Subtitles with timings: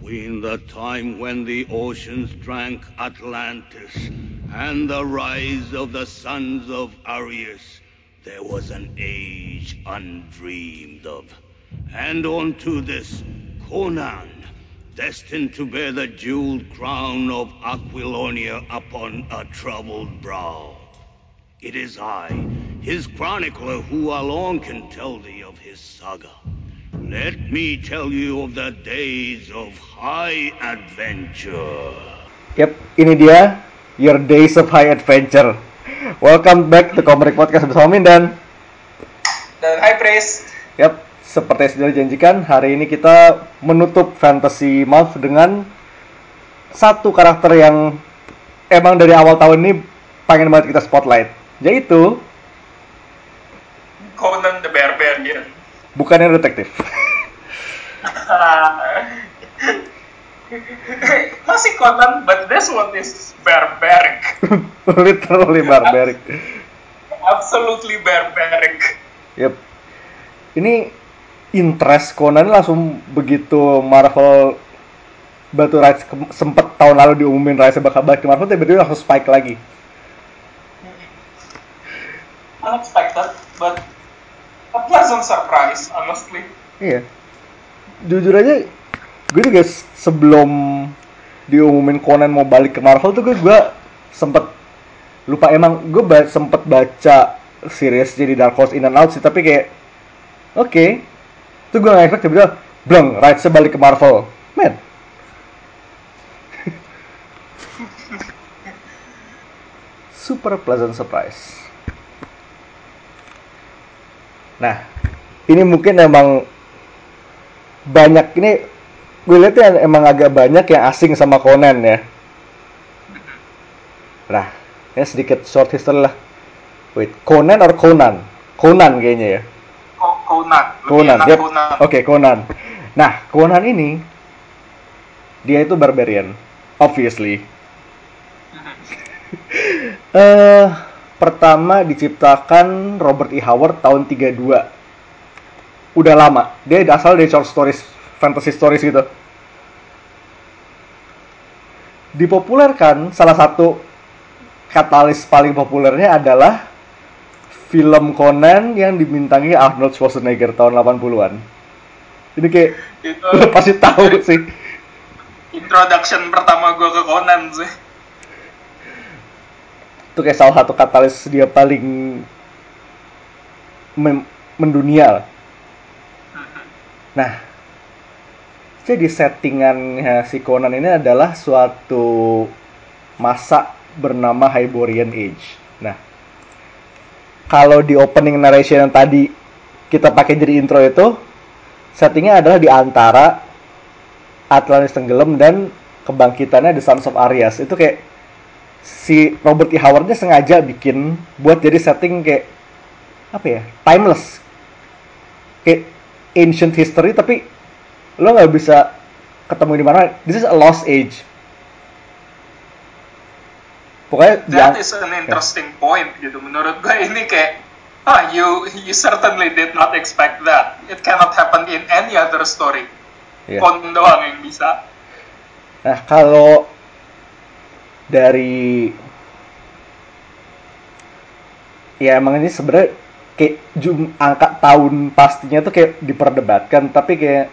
[0.00, 3.94] between the time when the oceans drank Atlantis
[4.50, 7.80] and the rise of the sons of Arius,
[8.24, 11.26] there was an age undreamed of.
[11.92, 13.22] And unto this,
[13.68, 14.46] Conan,
[14.96, 20.76] destined to bear the jeweled crown of Aquilonia upon a troubled brow.
[21.60, 22.30] It is I,
[22.80, 26.30] his chronicler, who alone can tell thee of his saga.
[27.10, 31.90] Let me tell you of the days of high adventure.
[32.54, 32.70] Yep,
[33.02, 33.58] ini dia
[33.98, 35.58] Your Days of High Adventure.
[36.22, 38.30] Welcome back to Komrik Podcast bersama Mindan.
[39.58, 40.54] Dan High Praise.
[40.78, 45.66] Yap, seperti yang sudah dijanjikan, hari ini kita menutup Fantasy Month dengan
[46.70, 47.98] satu karakter yang
[48.70, 49.72] emang dari awal tahun ini
[50.30, 51.26] pengen banget kita spotlight.
[51.58, 52.22] Yaitu
[54.14, 55.58] Conan the Barbarian.
[55.94, 56.68] Bukannya detektif.
[61.46, 64.42] Masih Conan, but this one is barbaric.
[65.06, 66.18] Literally barbaric.
[67.22, 68.98] Absolutely barbaric.
[69.38, 69.54] Yep.
[70.58, 70.90] Ini
[71.54, 74.58] interest Conan langsung begitu Marvel
[75.50, 79.54] Batu Rise sempet tahun lalu diumumin Rise bakal balik ke Marvel tiba-tiba langsung spike lagi.
[82.62, 83.82] Unexpected, but
[84.74, 86.46] a pleasant surprise, honestly.
[86.78, 87.02] Iya.
[88.06, 88.64] Jujur aja,
[89.34, 89.60] gue juga
[89.98, 90.50] sebelum
[91.50, 93.58] diumumin Conan mau balik ke Marvel tuh gue, gue
[94.14, 94.46] sempet
[95.28, 95.52] lupa.
[95.52, 97.36] Emang gue ba sempet baca
[97.68, 99.68] series jadi Dark Horse In and Out sih tapi kayak
[100.56, 101.04] oke.
[101.70, 102.56] Tuh gue nggak expect tiba-tiba
[102.88, 104.24] bleng rights balik ke Marvel.
[104.56, 104.80] Man.
[110.24, 111.59] Super pleasant surprise
[114.60, 114.84] nah
[115.48, 116.44] ini mungkin emang
[117.88, 118.50] banyak ini
[119.24, 121.98] gue lihat ya emang agak banyak yang asing sama Conan ya.
[124.30, 124.46] Nah,
[124.94, 126.14] ya sedikit short history lah.
[126.94, 128.22] Wait, Conan or Conan?
[128.54, 129.42] Conan kayaknya ya.
[129.98, 130.64] Co- Conan.
[130.86, 131.38] Conan, yep.
[131.38, 131.76] Conan.
[131.82, 132.38] Oke, Conan.
[132.94, 133.98] Nah, Conan ini
[135.42, 136.36] dia itu barbarian,
[136.78, 137.40] obviously.
[140.10, 140.66] Eh,
[141.20, 143.44] pertama diciptakan Robert E.
[143.44, 144.40] Howard tahun 32.
[145.92, 146.56] Udah lama.
[146.64, 147.84] Dia asal dari short stories,
[148.16, 149.04] fantasy stories gitu.
[152.16, 153.78] Dipopulerkan salah satu
[154.72, 156.66] katalis paling populernya adalah
[157.70, 161.32] film Conan yang dibintangi Arnold Schwarzenegger tahun 80-an.
[162.40, 162.70] Ini kayak
[163.04, 164.40] Itu pasti tahu sih.
[165.50, 167.70] introduction pertama gue ke Conan sih.
[170.10, 172.18] Itu kayak salah satu katalis dia paling
[173.94, 174.26] mem-
[174.58, 175.26] mendunia lah.
[177.14, 177.32] Nah,
[178.86, 182.46] jadi settingannya si Conan ini adalah suatu
[183.18, 185.58] masa bernama Hyborian Age.
[185.82, 185.94] Nah,
[187.50, 189.30] kalau di opening narration yang tadi
[189.90, 191.18] kita pakai jadi intro itu,
[191.94, 193.42] settingnya adalah di antara
[194.50, 195.70] Atlantis tenggelam dan
[196.06, 197.62] kebangkitannya The Sons of Arias.
[197.62, 198.09] Itu kayak
[198.84, 199.78] si Robert E.
[199.78, 202.48] Howard-nya sengaja bikin buat jadi setting kayak
[203.30, 204.42] apa ya timeless
[205.62, 205.86] kayak
[206.34, 207.46] ancient history tapi
[208.18, 208.96] lo nggak bisa
[209.46, 211.22] ketemu di mana this is a lost age
[214.10, 216.42] pokoknya That is an interesting point gitu.
[216.42, 217.62] Menurut gue ini kayak
[218.10, 220.82] ah you you certainly did not expect that.
[220.90, 222.90] It cannot happen in any other story.
[223.46, 223.62] Iya.
[223.62, 224.82] Con doang yang bisa.
[225.86, 226.66] Nah, kalau
[228.10, 228.90] dari
[232.02, 232.90] ya emang ini sebenarnya
[233.38, 237.46] kayak jum angka tahun pastinya tuh kayak diperdebatkan, tapi kayak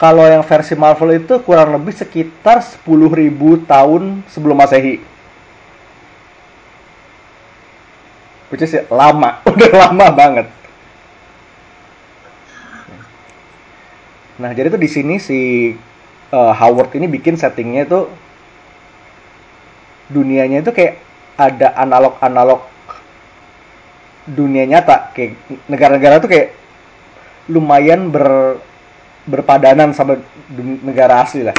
[0.00, 3.36] kalau yang versi Marvel itu kurang lebih sekitar 10.000
[3.68, 5.04] tahun sebelum Masehi.
[8.48, 10.46] Which is ya, lama, udah lama banget.
[14.40, 15.70] Nah, jadi tuh di sini si
[16.32, 18.08] uh, Howard ini bikin settingnya itu
[20.10, 20.98] dunianya itu kayak
[21.38, 22.66] ada analog-analog
[24.28, 26.52] dunia nyata kayak negara-negara tuh kayak
[27.48, 28.58] lumayan ber
[29.26, 30.18] berpadanan sama
[30.82, 31.56] negara asli lah.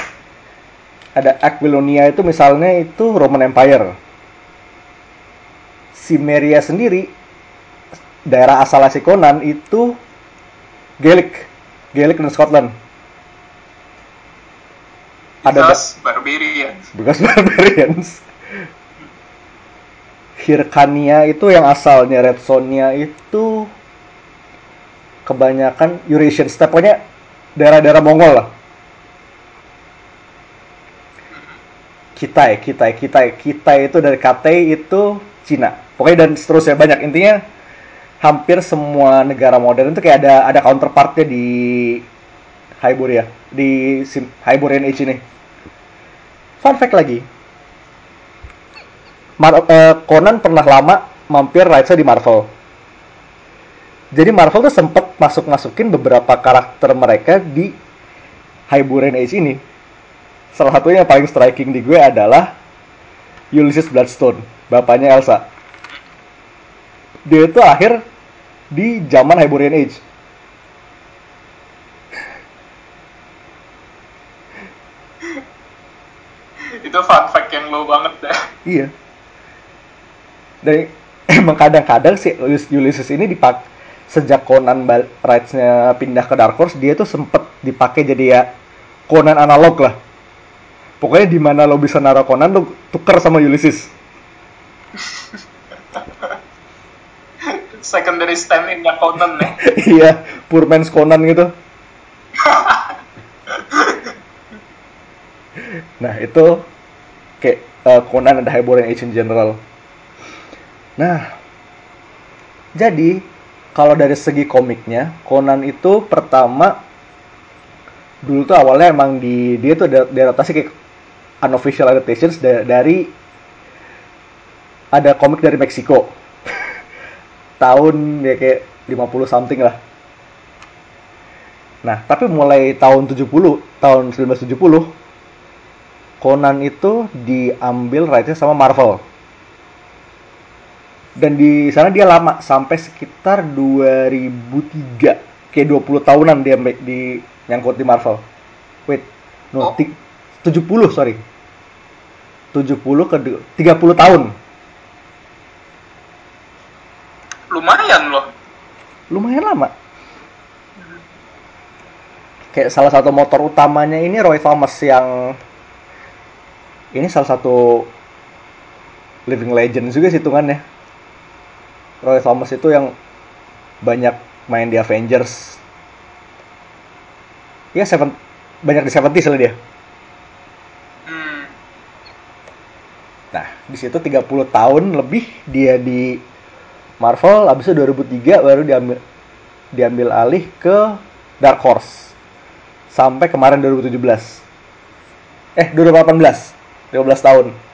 [1.12, 3.96] Ada Aquilonia itu misalnya itu Roman Empire.
[5.92, 7.12] Simeria sendiri
[8.24, 9.96] daerah asal si Conan itu
[11.02, 11.46] Gaelic,
[11.94, 12.70] Gaelic dan Scotland.
[15.42, 16.74] Ada Because barbarian.
[16.94, 18.08] bekas barbarians.
[20.42, 23.70] Hirkania itu yang asalnya Red Sonja itu
[25.24, 27.00] kebanyakan Eurasian steppe pokoknya
[27.54, 28.48] daerah-daerah Mongol lah
[32.22, 34.46] Kitai, Kitai, Kitai, Kitai itu dari KT
[34.78, 35.74] itu Cina.
[35.98, 37.42] Pokoknya dan seterusnya banyak intinya
[38.22, 41.46] hampir semua negara modern itu kayak ada ada counterpartnya di
[42.78, 45.18] Hyboria di Sim- Hyborian Age ini.
[46.62, 47.26] Fun fact lagi,
[49.42, 52.46] Mar- eh, Conan pernah lama mampir rights di Marvel.
[54.14, 57.74] Jadi Marvel tuh sempet masuk-masukin beberapa karakter mereka di
[58.70, 59.56] Hyborian Age ini.
[60.54, 62.54] Salah satunya yang paling striking di gue adalah
[63.50, 64.38] Ulysses Bloodstone,
[64.70, 65.50] bapaknya Elsa.
[67.26, 68.04] Dia itu akhir
[68.70, 69.98] di zaman Hyborian Age.
[76.84, 78.38] Itu fun fact yang low banget dah.
[78.68, 78.88] Iya.
[80.62, 80.86] Dan
[81.42, 83.66] emang kadang-kadang si Ulys- Ulysses ini dipak
[84.12, 84.84] sejak Conan
[85.24, 88.52] rights-nya pindah ke Dark Horse, dia tuh sempet dipakai jadi ya
[89.08, 89.96] Conan analog lah.
[91.02, 93.88] Pokoknya di mana lo bisa naruh Conan, lo tuker sama Ulysses.
[97.82, 99.52] Secondary stand-in-nya Conan nih.
[99.98, 100.22] iya,
[100.52, 101.50] poor man's Conan gitu.
[106.04, 106.62] nah, itu
[107.42, 109.56] kayak eh, Conan ada Hyborian Age in general.
[111.00, 111.32] Nah,
[112.76, 113.24] jadi
[113.72, 116.84] kalau dari segi komiknya, Conan itu pertama
[118.22, 120.70] dulu tuh awalnya emang di dia tuh ada diadaptasi kayak
[121.42, 123.10] unofficial adaptations da- dari
[124.94, 126.06] ada komik dari Meksiko
[127.64, 128.60] tahun ya kayak
[128.92, 129.76] 50 something lah.
[131.82, 133.26] Nah, tapi mulai tahun 70,
[133.82, 134.54] tahun 1970
[136.22, 139.02] Conan itu diambil rights sama Marvel.
[141.12, 145.20] Dan di sana dia lama sampai sekitar 2003,
[145.52, 147.20] kayak 20 tahunan dia di
[147.52, 148.16] nyangkut di Marvel.
[148.88, 149.04] Wait,
[149.52, 149.74] no, Oh.
[149.76, 149.92] ti-
[150.42, 151.20] 70 sorry.
[152.56, 154.32] 70 ke du- 30 tahun.
[157.52, 158.26] Lumayan loh.
[159.12, 159.68] lumayan lama.
[162.56, 165.36] Kayak salah satu motor utamanya ini Roy Thomas yang
[166.96, 167.84] ini salah satu
[169.28, 170.71] living legend juga sih hitungannya.
[172.02, 172.94] Roy Thomas itu yang
[173.82, 174.18] banyak
[174.50, 175.58] main di Avengers.
[177.78, 178.12] Ya, seven,
[178.66, 179.52] banyak di 70s lah dia.
[181.08, 181.42] Hmm.
[183.32, 186.18] Nah, di situ 30 tahun lebih dia di
[186.98, 188.98] Marvel, habis itu 2003 baru diambil
[189.72, 190.78] diambil alih ke
[191.42, 192.14] Dark Horse.
[192.92, 194.44] Sampai kemarin 2017.
[195.56, 196.54] Eh, 2018.
[196.92, 197.71] 15 tahun.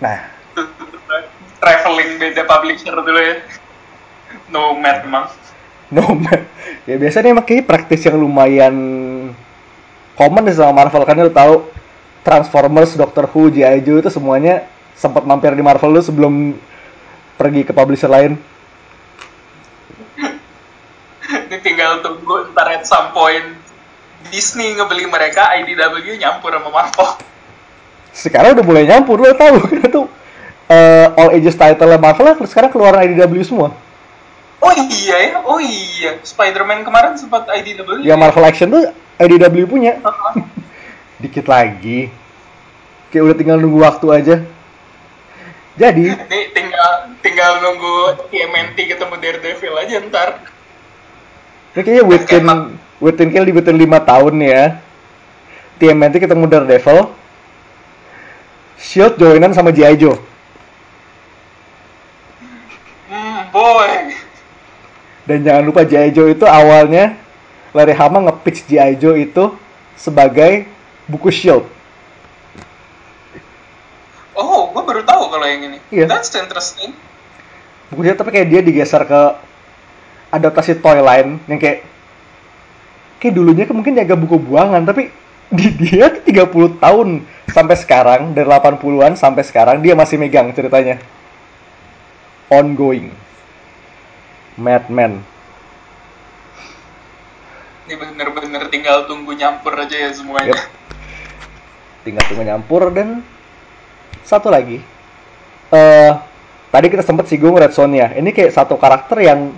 [0.00, 0.18] Nah,
[1.62, 3.36] Traveling beda publisher dulu ya.
[4.52, 5.26] Nomad emang.
[5.86, 6.42] no man.
[6.82, 8.74] Ya biasanya emang kayaknya praktis yang lumayan
[10.18, 11.62] common deh sama Marvel kan lu tahu
[12.26, 13.86] Transformers, Doctor Who, G.I.
[13.86, 14.66] Joe itu semuanya
[14.98, 16.58] sempat mampir di Marvel lu sebelum
[17.38, 18.34] pergi ke publisher lain.
[21.46, 23.46] Ini tinggal tunggu ntar at some point
[24.34, 27.08] Disney ngebeli mereka, IDW nyampur sama Marvel.
[28.16, 30.06] Sekarang udah mulai nyampur lo tahu karena tuh
[30.66, 33.76] eh, all ages title Marvel lah sekarang keluaran IDW semua
[34.56, 36.16] Oh iya ya, oh iya.
[36.24, 38.00] Spider-Man kemarin sempat IDW.
[38.00, 38.88] yang Marvel Action tuh
[39.20, 40.34] IDW punya Heeh.
[41.20, 42.08] dikit lagi
[43.12, 44.36] kayak udah tinggal nunggu waktu aja
[45.76, 47.94] jadi Ini tinggal tinggal nunggu
[48.32, 50.28] TMNT ketemu Daredevil aja ntar.
[51.76, 52.44] ini kayaknya within
[52.96, 54.80] within kill di within 5 tahun ya
[55.76, 57.12] TMNT ketemu Daredevil
[58.76, 59.96] Shield joinan sama G.I.
[59.96, 60.16] Joe
[63.06, 64.12] Hmm, boy.
[65.30, 66.10] Dan jangan lupa G.I.
[66.10, 67.14] Joe itu awalnya
[67.70, 68.98] Larry Hama nge-pitch G.I.
[68.98, 69.54] Joe itu
[69.94, 70.66] sebagai
[71.06, 71.62] buku Shield.
[74.36, 75.78] Oh, gue baru tahu kalau yang ini.
[75.94, 76.10] Iya.
[76.10, 76.92] That's interesting.
[77.94, 79.20] Buku Shield tapi kayak dia digeser ke
[80.34, 81.86] adaptasi toy line yang kayak
[83.22, 85.08] kayak dulunya kan mungkin jaga buku buangan tapi
[85.50, 87.08] di dia tuh 30 tahun
[87.50, 90.98] sampai sekarang dari 80-an sampai sekarang dia masih megang ceritanya.
[92.50, 93.10] Ongoing.
[94.56, 95.22] Madman.
[97.86, 100.56] Ini bener-bener tinggal tunggu nyampur aja ya semuanya.
[100.56, 100.60] Yep.
[102.02, 103.22] Tinggal tunggu nyampur dan
[104.26, 104.82] satu lagi.
[105.66, 106.12] eh
[106.70, 108.14] tadi kita sempat singgung Red Sonja.
[108.14, 109.54] Ini kayak satu karakter yang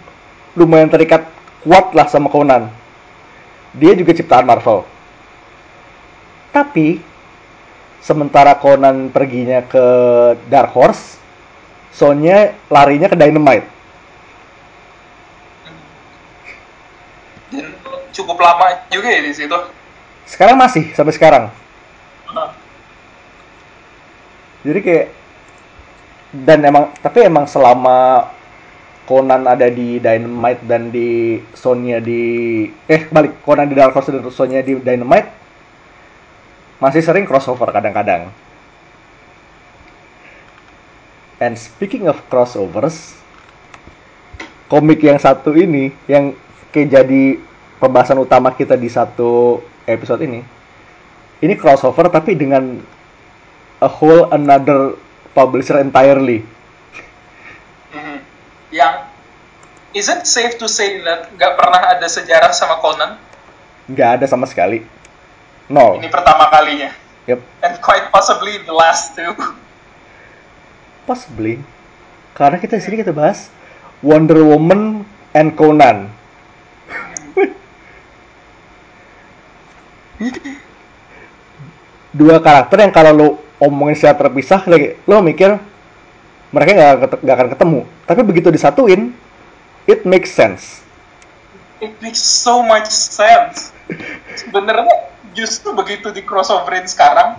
[0.57, 1.29] lumayan terikat
[1.65, 2.69] kuat lah sama Conan.
[3.77, 4.98] Dia juga ciptaan Marvel.
[6.59, 6.99] Tapi
[8.03, 9.85] sementara Conan perginya ke
[10.51, 11.23] Dark Horse,
[11.95, 13.69] Sonya larinya ke Dynamite.
[17.55, 17.79] Dan
[18.11, 19.59] cukup lama juga ya di situ.
[20.29, 21.45] sekarang masih sampai sekarang
[22.29, 22.53] Hah.
[24.61, 25.07] jadi kayak
[26.45, 28.29] dan emang tapi emang selama
[29.09, 34.21] Conan ada di Dynamite dan di Sonya di eh balik Conan di Dark Horse dan
[34.29, 35.33] Sonya di Dynamite
[36.79, 38.31] masih sering crossover kadang-kadang.
[41.39, 43.15] And speaking of crossovers,
[44.67, 46.35] komik yang satu ini yang
[46.75, 47.39] kayak jadi
[47.79, 50.43] pembahasan utama kita di satu episode ini,
[51.39, 52.83] ini crossover tapi dengan
[53.79, 54.99] a whole another
[55.31, 56.43] publisher entirely.
[57.95, 58.19] Mhm.
[58.75, 58.95] Yang
[59.95, 63.15] is it safe to say that nggak pernah ada sejarah sama Conan?
[63.87, 64.98] Nggak ada sama sekali.
[65.69, 66.01] Nol.
[66.01, 66.91] Ini pertama kalinya.
[67.29, 67.41] Yep.
[67.61, 69.37] And quite possibly the last two.
[71.05, 71.61] Possibly.
[72.33, 73.53] Karena kita di sini kita bahas
[74.01, 75.05] Wonder Woman
[75.37, 76.09] and Conan.
[82.19, 83.29] Dua karakter yang kalau lo
[83.61, 85.61] omongin secara terpisah, lagi lo mikir
[86.49, 87.81] mereka nggak ket- nggak akan ketemu.
[88.09, 89.13] Tapi begitu disatuin,
[89.85, 90.81] it makes sense.
[91.85, 93.71] It makes so much sense.
[94.35, 97.39] Sebenarnya justru begitu di crossoverin sekarang,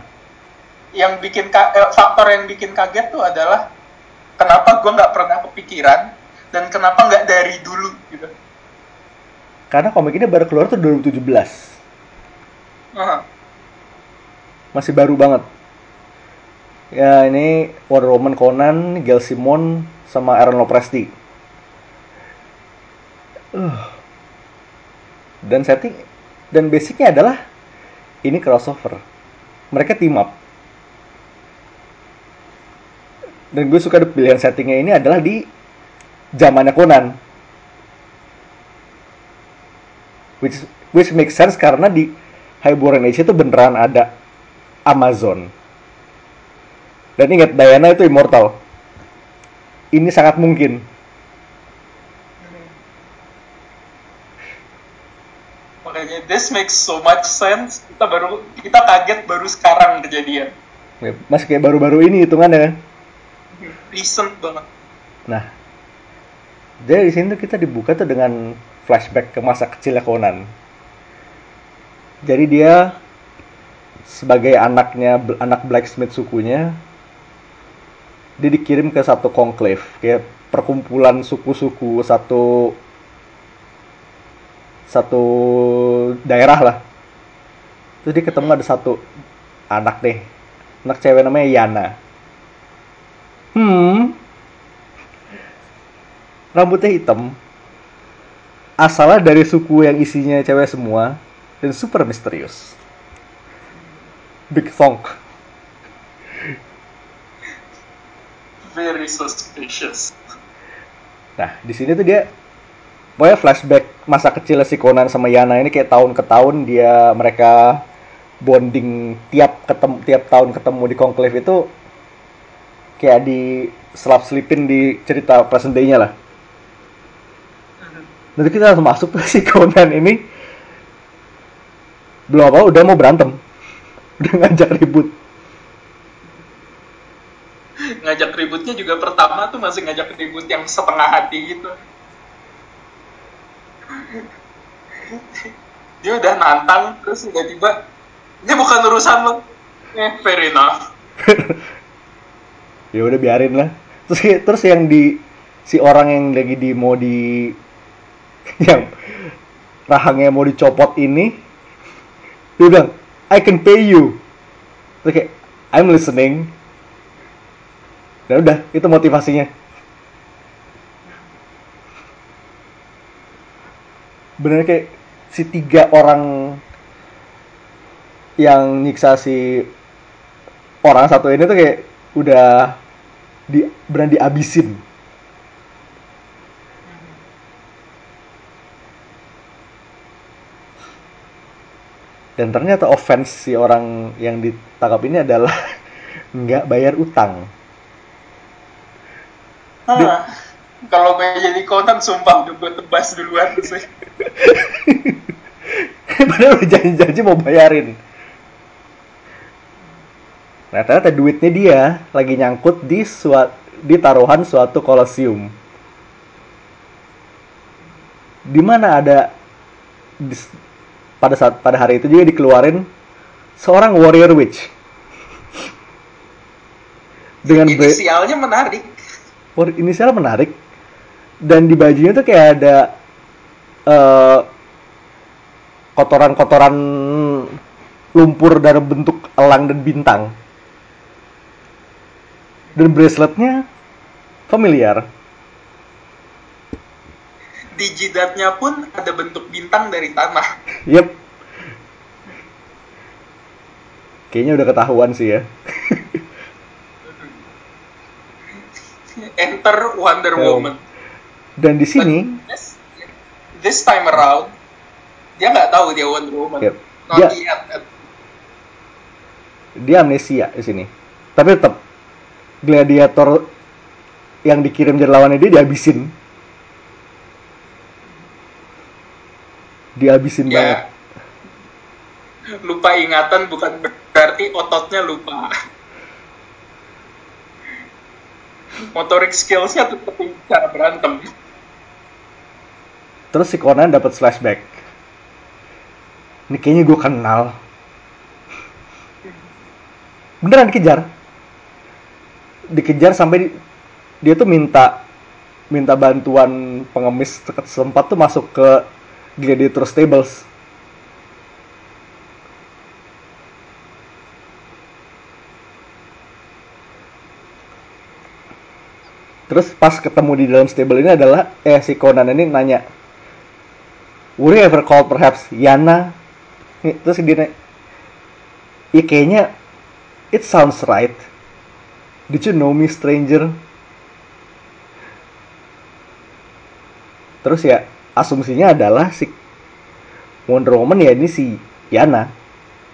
[0.95, 3.67] yang bikin eh, faktor yang bikin kaget tuh adalah
[4.39, 6.01] kenapa gue nggak pernah kepikiran
[6.55, 8.31] dan kenapa nggak dari dulu gitu.
[9.69, 11.19] Karena komik ini baru keluar tuh 2017.
[12.97, 13.21] Aha.
[14.69, 15.45] masih baru banget.
[16.89, 21.05] Ya ini Wonder Woman Conan, Gail Simon, sama Aaron Lopresti.
[23.53, 23.77] Uh.
[25.45, 25.93] Dan setting
[26.49, 27.48] dan basicnya adalah
[28.25, 28.99] ini crossover.
[29.69, 30.33] Mereka team up.
[33.49, 35.41] Dan gue suka pilihan settingnya ini adalah di
[36.33, 37.05] zamannya Conan.
[40.39, 40.61] Which
[40.95, 42.09] which makes sense karena di
[42.61, 44.13] Highborn Age itu beneran ada
[44.85, 45.49] Amazon.
[47.19, 48.55] Dan ingat Diana itu immortal.
[49.91, 50.79] Ini sangat mungkin.
[56.09, 57.85] Makanya this makes so much sense.
[57.85, 60.49] Kita baru kita kaget baru sekarang kejadian.
[61.05, 62.73] Ya, Masih kayak baru-baru ini hitungannya kan.
[63.93, 64.65] Recent banget.
[65.29, 65.53] Nah,
[66.89, 68.57] jadi di sini tuh kita dibuka tuh dengan
[68.89, 70.49] flashback ke masa kecilnya Conan.
[72.25, 72.97] Jadi dia
[74.09, 76.73] sebagai anaknya anak blacksmith sukunya,
[78.41, 82.73] dia dikirim ke satu conclave, kayak perkumpulan suku-suku satu
[84.89, 85.23] satu
[86.25, 86.77] daerah lah.
[88.01, 88.97] Terus dia ketemu ada satu
[89.69, 90.17] anak deh,
[90.81, 91.87] anak cewek namanya Yana.
[93.53, 94.13] Hmm,
[96.53, 97.33] rambutnya hitam,
[98.73, 101.17] asalnya dari suku yang isinya cewek semua,
[101.61, 102.73] dan super misterius.
[104.49, 105.05] Big Thonk.
[108.73, 110.15] Very suspicious.
[111.37, 112.25] Nah, di sini tuh dia
[113.19, 113.78] pokoknya flashback
[114.09, 117.85] masa kecil si Conan sama Yana ini kayak tahun ke tahun dia mereka
[118.41, 121.55] bonding tiap ketemu tiap tahun ketemu di Conclave itu
[122.97, 126.11] kayak di selap selipin di cerita present day-nya lah.
[128.33, 130.25] Nanti kita langsung masuk tuh si Conan ini
[132.25, 133.29] belum apa udah mau berantem.
[134.17, 135.07] Udah ngajak ribut.
[137.99, 141.69] ngajak ributnya juga pertama tuh masih ngajak ribut yang setengah hati gitu.
[145.99, 147.83] Dia udah nantang terus tiba-tiba
[148.45, 149.33] ini bukan urusan lo.
[149.97, 150.93] Eh, fair enough.
[152.95, 153.69] ya udah biarin lah
[154.09, 155.21] terus terus yang di
[155.61, 157.53] si orang yang lagi di mau di
[158.67, 158.89] yang
[159.85, 161.37] rahangnya mau dicopot ini
[162.57, 162.89] dia bilang
[163.29, 164.17] I can pay you
[165.05, 165.29] terus kayak
[165.69, 166.49] I'm listening
[168.25, 169.45] dan udah itu motivasinya
[174.39, 174.87] bener kayak
[175.29, 176.55] si tiga orang
[178.39, 179.67] yang nyiksa si
[180.79, 181.77] orang satu ini tuh kayak
[182.15, 182.79] udah
[183.49, 184.79] di berani dihabisin.
[192.39, 195.51] Dan ternyata offense si orang yang ditangkap ini adalah
[196.39, 197.43] nggak bayar utang.
[199.83, 200.29] Ah,
[200.87, 203.83] kalau gue jadi Conan sumpah udah gue tebas duluan sih.
[206.29, 207.99] Padahal udah janji-janji mau bayarin.
[210.71, 211.79] Nah ternyata duitnya dia
[212.15, 213.51] lagi nyangkut di suat,
[213.83, 215.51] di taruhan suatu kolosium.
[218.45, 219.17] Di mana ada
[220.15, 220.49] dis-
[221.19, 222.87] pada saat pada hari itu juga dikeluarin
[223.59, 224.71] seorang warrior witch
[227.43, 228.83] dengan Inisialnya menarik.
[229.55, 230.51] war- inisial menarik
[231.39, 232.75] dan di bajunya tuh kayak ada
[233.87, 234.39] eh,
[235.95, 236.75] kotoran-kotoran
[238.11, 240.21] lumpur dari bentuk elang dan bintang
[242.75, 243.63] dan braceletnya
[244.51, 245.07] familiar
[247.79, 250.47] Di jidatnya pun ada bentuk bintang dari tanah.
[250.83, 251.15] Yep.
[254.35, 255.47] Kayaknya udah ketahuan sih ya.
[259.39, 260.33] Enter Wonder.
[260.35, 260.88] Woman.
[261.59, 262.79] Dan di sini, This,
[263.59, 264.47] this time around,
[265.35, 266.59] dia nggak tahu dia Wonder Woman.
[266.63, 266.75] Yep.
[267.09, 267.83] Not Dia- yet.
[269.79, 270.83] dia amnesia di sini.
[271.35, 271.79] Tapi tetap
[272.59, 273.47] gladiator
[274.43, 276.07] yang dikirim jadi lawannya dia dihabisin.
[279.99, 280.87] Dihabisin banget.
[282.47, 282.57] Ya.
[282.63, 283.83] Lupa ingatan bukan
[284.15, 285.51] berarti ototnya lupa.
[288.95, 290.15] Motorik skillsnya tetap
[290.47, 291.19] cara berantem.
[293.29, 294.65] Terus si Conan dapat flashback.
[296.49, 297.41] Ini kayaknya gue kenal.
[300.41, 301.05] Beneran dikejar.
[302.69, 303.53] Dikejar sampai di-
[304.19, 305.05] dia tuh minta
[305.69, 307.37] minta bantuan pengemis
[307.69, 308.67] sempat tuh masuk ke
[309.37, 310.49] Gladiator Stables.
[319.49, 322.85] Terus pas ketemu di dalam stable ini adalah eh si Conan ini nanya,
[324.39, 326.15] Were you ever called perhaps Yana?
[326.79, 327.51] Terus dia
[328.95, 329.51] ya kayaknya
[330.31, 331.11] it sounds right.
[332.31, 333.51] Did you know me stranger?
[337.43, 337.83] Terus ya
[338.15, 339.27] asumsinya adalah si
[340.47, 341.59] Wonder Woman ya ini si
[341.91, 342.31] Yana.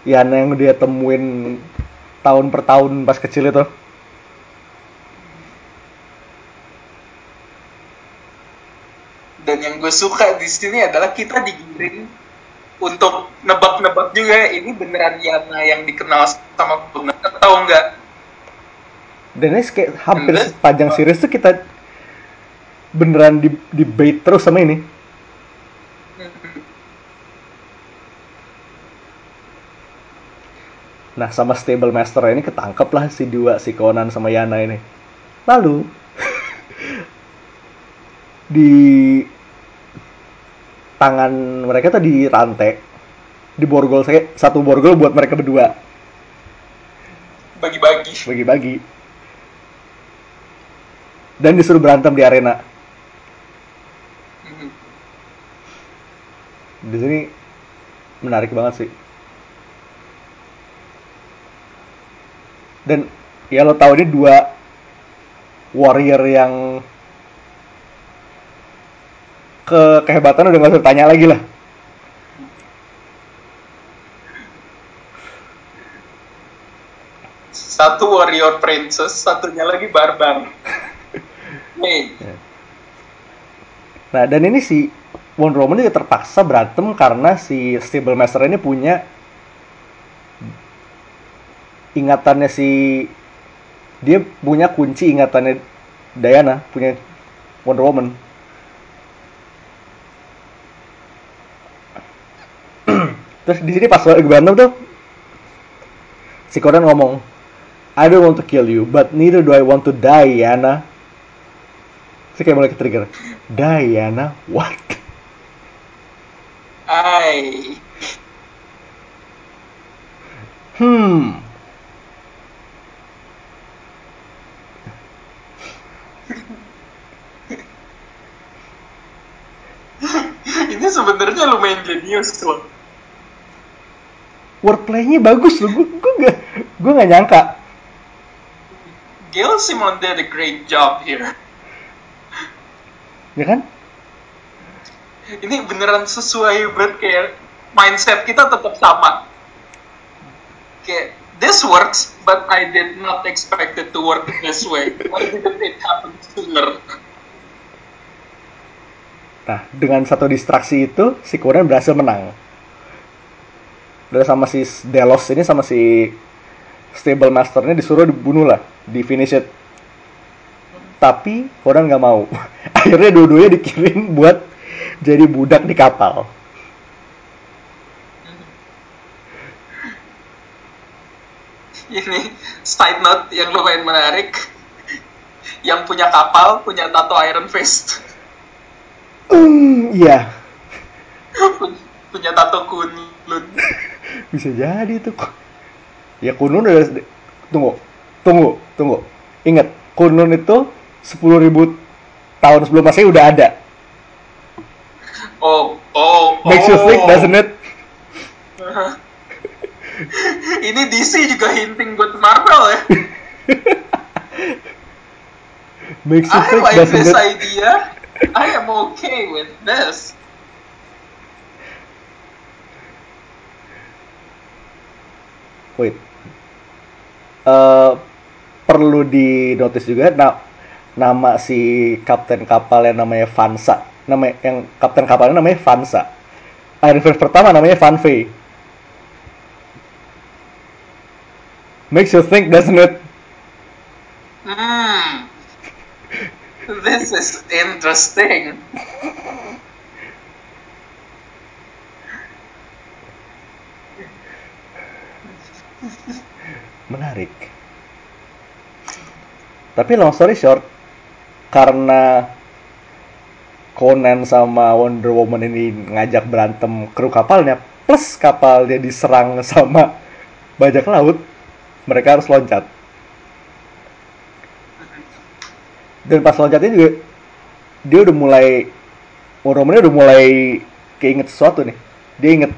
[0.01, 1.61] Yana yang dia temuin
[2.25, 3.84] tahun per tahun pas kecil itu.
[9.65, 12.05] Yang gue suka di sini adalah kita digiring
[12.77, 17.97] untuk nebak-nebak juga ini beneran Yana yang dikenal sama Conan atau enggak.
[19.33, 21.65] Dan ini kayak hampir then- sepanjang series tuh kita
[22.93, 24.85] beneran di, di bait terus sama ini.
[31.15, 34.77] Nah sama Stable Master ini ketangkep lah si dua si Conan sama Yana ini.
[35.47, 35.87] Lalu
[38.55, 38.71] di
[40.95, 41.31] tangan
[41.67, 42.79] mereka tuh di rantai
[43.55, 45.75] di borgol saya satu borgol buat mereka berdua
[47.55, 48.11] Bagi-bagi.
[48.27, 48.75] bagi-bagi
[51.39, 52.59] dan disuruh berantem di arena
[54.45, 54.69] Mhm.
[56.85, 57.19] di sini
[58.21, 58.89] menarik banget sih
[62.85, 63.09] dan
[63.49, 64.35] ya lo tahu ini dua
[65.73, 66.51] warrior yang
[69.65, 71.41] ke kehebatan udah gak usah tanya lagi lah
[77.51, 80.47] Satu warrior princess, satunya lagi barbar.
[81.83, 82.15] Nih,
[84.15, 84.87] Nah, dan ini si
[85.35, 89.03] Wonder Woman juga terpaksa berantem karena si Stable Master ini punya
[91.91, 93.03] ingatannya si
[93.99, 95.59] dia punya kunci ingatannya
[96.15, 96.95] Diana, punya
[97.67, 98.24] Wonder Woman.
[103.45, 104.71] Terus di sini pas lagi berantem tuh
[106.49, 107.21] si Conan ngomong,
[107.95, 110.83] I don't want to kill you, but neither do I want to die, Yana.
[112.35, 113.07] Terus kayak mulai ke-trigger.
[113.47, 114.75] Diana, what?
[116.87, 117.77] ai.
[120.75, 121.39] Hmm.
[130.75, 132.74] Ini sebenarnya lumayan jenius loh.
[134.65, 135.69] Wordplay-nya bagus loh.
[135.69, 136.35] Gue gue gak,
[136.81, 137.41] gue gak nyangka.
[139.29, 141.37] Gail Simon did a great job here.
[143.37, 143.59] Ya kan?
[145.27, 147.25] Ini beneran sesuai banget kayak
[147.77, 149.29] mindset kita tetap sama.
[150.87, 154.95] Kayak this works, but I did not expect it to work this way.
[155.11, 156.79] Why didn't it happen sooner?
[159.45, 162.33] Nah, dengan satu distraksi itu, si Conan berhasil menang
[164.13, 166.11] dan sama si Delos ini sama si
[166.95, 169.45] stable Master ini disuruh dibunuh lah di finish it.
[171.01, 172.25] Tapi Conan nggak mau.
[172.77, 174.41] Akhirnya dua-duanya dikirim buat
[175.01, 176.25] jadi budak di kapal.
[181.85, 182.33] Ini
[182.65, 184.33] side note yang lumayan menarik.
[185.61, 188.01] Yang punya kapal punya tato Iron Fist.
[189.29, 190.29] Hmm, iya.
[190.29, 191.69] Yeah.
[192.13, 193.45] punya tato kunyit.
[194.29, 195.15] Bisa jadi tuh.
[196.23, 197.01] Ya kunun udah
[197.51, 197.77] tunggu.
[198.25, 199.05] Tunggu, tunggu.
[199.45, 200.65] Ingat, kunun itu
[201.05, 201.21] 10.000
[202.41, 203.47] tahun sebelum Masehi udah ada.
[205.45, 207.09] Oh, oh, Makes you think, oh.
[207.09, 207.53] doesn't it?
[210.67, 212.79] Ini DC juga hinting buat Marvel ya.
[216.09, 217.15] Makes you I think, like doesn't this it?
[217.15, 217.93] idea.
[218.33, 220.17] I am okay with this.
[225.77, 225.95] Wait.
[227.45, 227.91] Eh,
[228.65, 230.41] perlu di notice juga na-
[230.97, 231.59] nama si
[232.07, 233.85] kapten kapalnya namanya Vansa.
[234.09, 236.01] Nama yang kapten kapalnya namanya Vansa.
[236.85, 238.29] Iron Fist pertama namanya Van Vey.
[241.91, 243.01] Makes you think, doesn't it?
[244.45, 245.25] Hmm.
[246.83, 248.61] This is interesting.
[256.93, 257.31] Menarik.
[259.75, 260.63] Tapi long story short,
[261.51, 262.31] karena
[263.75, 269.99] Conan sama Wonder Woman ini ngajak berantem kru kapalnya, plus kapalnya diserang sama
[270.55, 271.19] bajak laut,
[271.83, 272.63] mereka harus loncat.
[276.05, 276.89] Dan pas loncatnya juga,
[277.83, 278.47] dia udah mulai,
[279.43, 280.25] Wonder Woman udah mulai
[281.03, 281.75] keinget sesuatu nih.
[282.15, 282.51] Dia inget,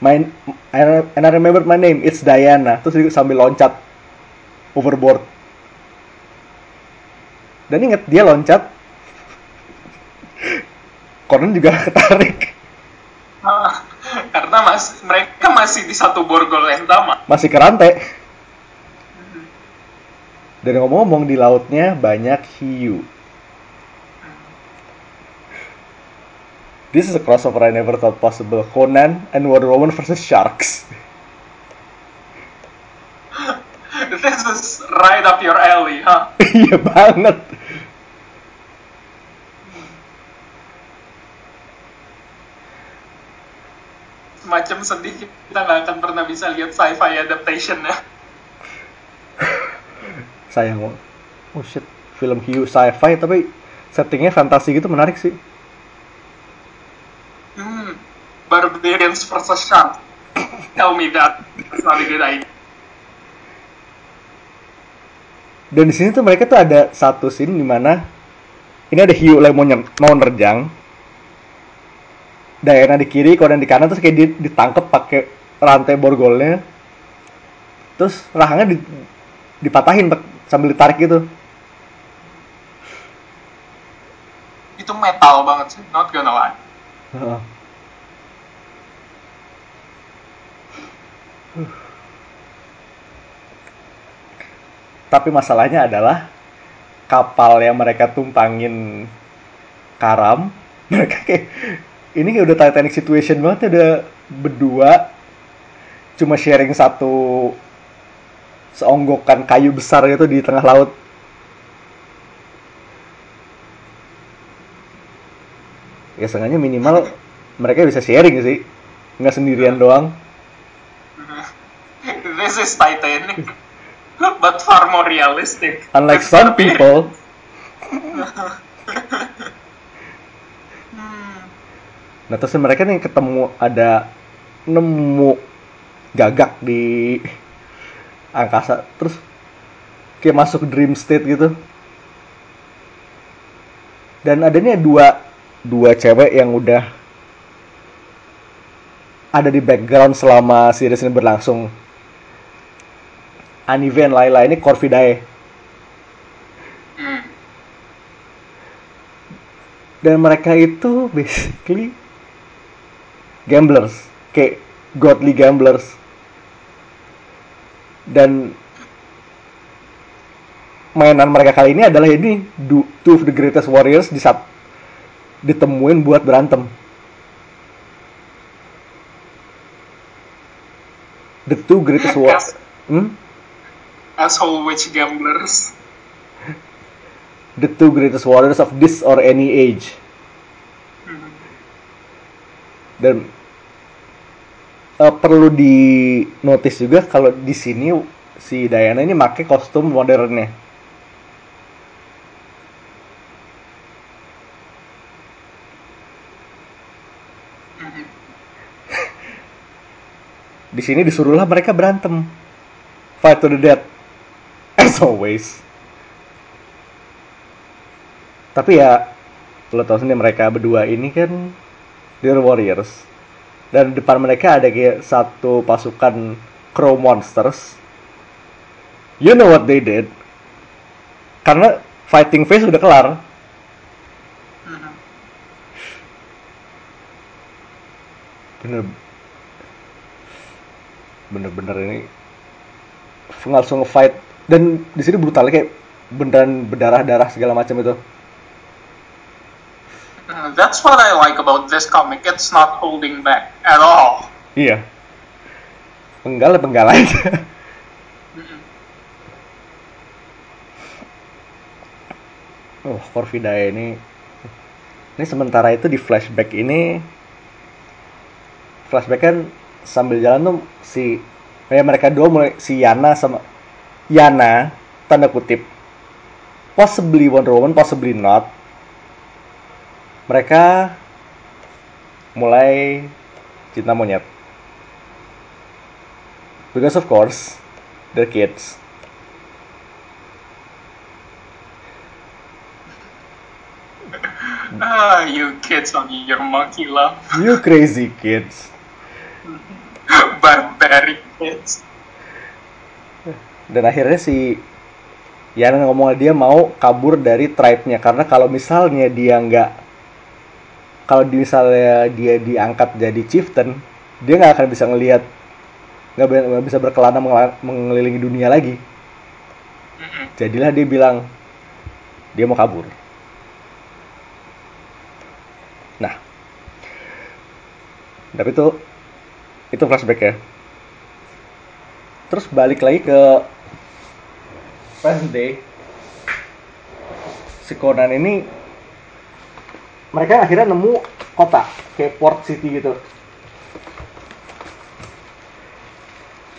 [0.00, 0.26] my,
[0.72, 2.78] and I remember my name, it's Diana.
[2.82, 3.74] Terus dia sambil loncat
[4.74, 5.22] overboard.
[7.68, 8.64] Dan inget, dia loncat,
[11.28, 12.56] Conan juga ketarik.
[13.44, 13.84] Ah,
[14.32, 17.20] Karena mas, mereka masih di satu borgol yang sama.
[17.28, 18.00] Masih kerantai.
[20.64, 23.04] Dan ngomong-ngomong di lautnya banyak hiu.
[26.90, 28.64] This is a crossover I never thought possible.
[28.64, 30.88] Conan and Wonder Woman versus sharks.
[34.08, 36.32] This is right up your alley, huh?
[36.56, 37.36] Iya banget.
[44.40, 47.96] Semacam sedih kita nggak akan pernah bisa lihat sci-fi adaptation ya.
[50.56, 50.96] Sayang.
[51.52, 51.84] Oh shit,
[52.16, 53.44] film hiu sci-fi tapi
[53.92, 55.36] settingnya fantasi gitu menarik sih.
[58.48, 60.00] Barbarians versus shark.
[60.74, 61.44] Tell me that.
[61.68, 62.48] That's not a good idea.
[65.68, 68.00] Dan di sini tuh mereka tuh ada satu scene di mana
[68.88, 69.68] ini ada hiu lagi mau,
[70.00, 70.64] mau nerjang.
[72.58, 75.28] Diana di kiri, Conan di kanan terus kayak di- ditangkep pakai
[75.60, 76.58] rantai borgolnya.
[78.00, 78.82] Terus rahangnya di-
[79.60, 80.10] dipatahin
[80.48, 81.28] sambil ditarik gitu.
[84.80, 86.54] Itu metal banget sih, not gonna lie.
[95.08, 96.28] Tapi masalahnya adalah
[97.08, 99.08] kapal yang mereka tumpangin
[99.96, 100.52] karam,
[100.92, 101.44] mereka kayak
[102.12, 103.90] ini kayak udah Titanic situation banget ya, udah
[104.28, 104.90] berdua
[106.18, 107.54] cuma sharing satu
[108.74, 110.90] seonggokan kayu besar gitu di tengah laut.
[116.18, 117.06] Ya sengaja minimal
[117.62, 118.66] mereka bisa sharing sih,
[119.22, 120.10] nggak sendirian doang.
[122.38, 123.42] This is Titanic.
[124.42, 125.82] But far more realistic.
[125.90, 127.10] Unlike some people,
[130.98, 131.40] Hmm.
[132.28, 134.12] nah terus mereka nih ketemu ada
[134.68, 135.40] nemu
[136.12, 137.16] gagak di
[138.32, 139.16] angkasa, terus
[140.20, 141.56] kayak masuk dream state gitu.
[144.20, 145.24] Dan adanya dua
[145.64, 146.84] dua cewek yang udah
[149.32, 151.87] ada di background selama series ini berlangsung.
[153.68, 155.20] Anive dan Laila ini Corvidae.
[156.96, 157.22] Hmm.
[159.98, 161.90] dan mereka itu basically
[163.50, 164.62] gamblers kayak
[164.94, 165.82] godly gamblers
[168.06, 168.54] dan
[170.94, 172.46] mainan mereka kali ini adalah ini
[173.02, 174.42] two of the greatest warriors di saat
[175.42, 176.66] ditemuin buat berantem
[181.46, 182.54] the two greatest warriors
[182.86, 183.10] hmm?
[184.18, 185.72] Asshole witch gamblers.
[187.58, 189.90] the two greatest warriors of this or any age
[191.08, 191.30] Hmm.
[193.02, 193.16] dan
[195.00, 195.74] eh, perlu di
[196.44, 197.90] notice juga kalau di sini
[198.38, 200.48] si Diana ini pakai kostum modernnya.
[207.78, 208.04] Mhm.
[210.76, 212.26] Di sini disuruhlah mereka berantem.
[213.18, 213.97] Fight to the death.
[214.88, 215.60] As always.
[218.56, 219.12] Tapi ya,
[219.68, 221.52] lo tau sendiri mereka berdua ini kan
[222.24, 223.04] they're warriors.
[223.68, 226.40] Dan depan mereka ada kayak satu pasukan
[226.72, 227.76] crow monsters.
[229.20, 230.08] You know what they did?
[231.44, 233.06] Karena fighting phase udah kelar.
[238.64, 238.88] Bener
[241.28, 241.98] bener-bener ini
[243.44, 244.16] langsung fight
[244.48, 245.68] dan di sini brutalnya kayak
[246.08, 247.94] beneran berdarah-darah segala macam itu.
[250.28, 252.24] Uh, That's what I like about this comic.
[252.24, 254.28] It's not holding back at all.
[254.56, 254.80] Iya.
[256.24, 257.44] Penggal ya penggal aja.
[262.88, 264.00] Oh, Corvidae ini
[265.18, 267.02] ini sementara itu di flashback ini
[268.88, 269.36] flashback kan
[269.84, 271.20] sambil jalan tuh si
[271.68, 273.44] ya mereka dua mulai si Yana sama
[274.08, 274.72] Yana
[275.04, 275.60] tanda kutip
[276.72, 278.48] possibly Wonder Woman possibly not
[280.24, 280.96] mereka
[282.32, 283.04] mulai
[283.76, 284.24] cinta monyet
[286.72, 287.60] because of course
[288.16, 288.80] they're kids
[294.80, 297.16] Ah, you kids on your monkey love.
[297.44, 298.72] you crazy kids
[300.40, 301.87] Barbaric kids.
[303.68, 304.56] Dan akhirnya si
[305.58, 307.98] Yana ngomong dia mau kabur dari tribe-nya.
[307.98, 309.70] Karena kalau misalnya dia nggak
[311.08, 313.74] kalau misalnya dia diangkat jadi chieftain
[314.20, 315.22] dia nggak akan bisa ngelihat
[316.14, 317.18] nggak bisa berkelana
[317.64, 318.78] mengelilingi dunia lagi.
[320.38, 321.26] Jadilah dia bilang
[322.38, 322.86] dia mau kabur.
[325.98, 326.14] Nah.
[328.38, 328.66] Tapi itu
[329.74, 330.34] itu flashback ya.
[332.30, 333.20] Terus balik lagi ke
[334.98, 335.58] present day
[337.64, 338.42] si Conan ini
[340.10, 340.98] mereka akhirnya nemu
[341.36, 342.96] kota kayak port city gitu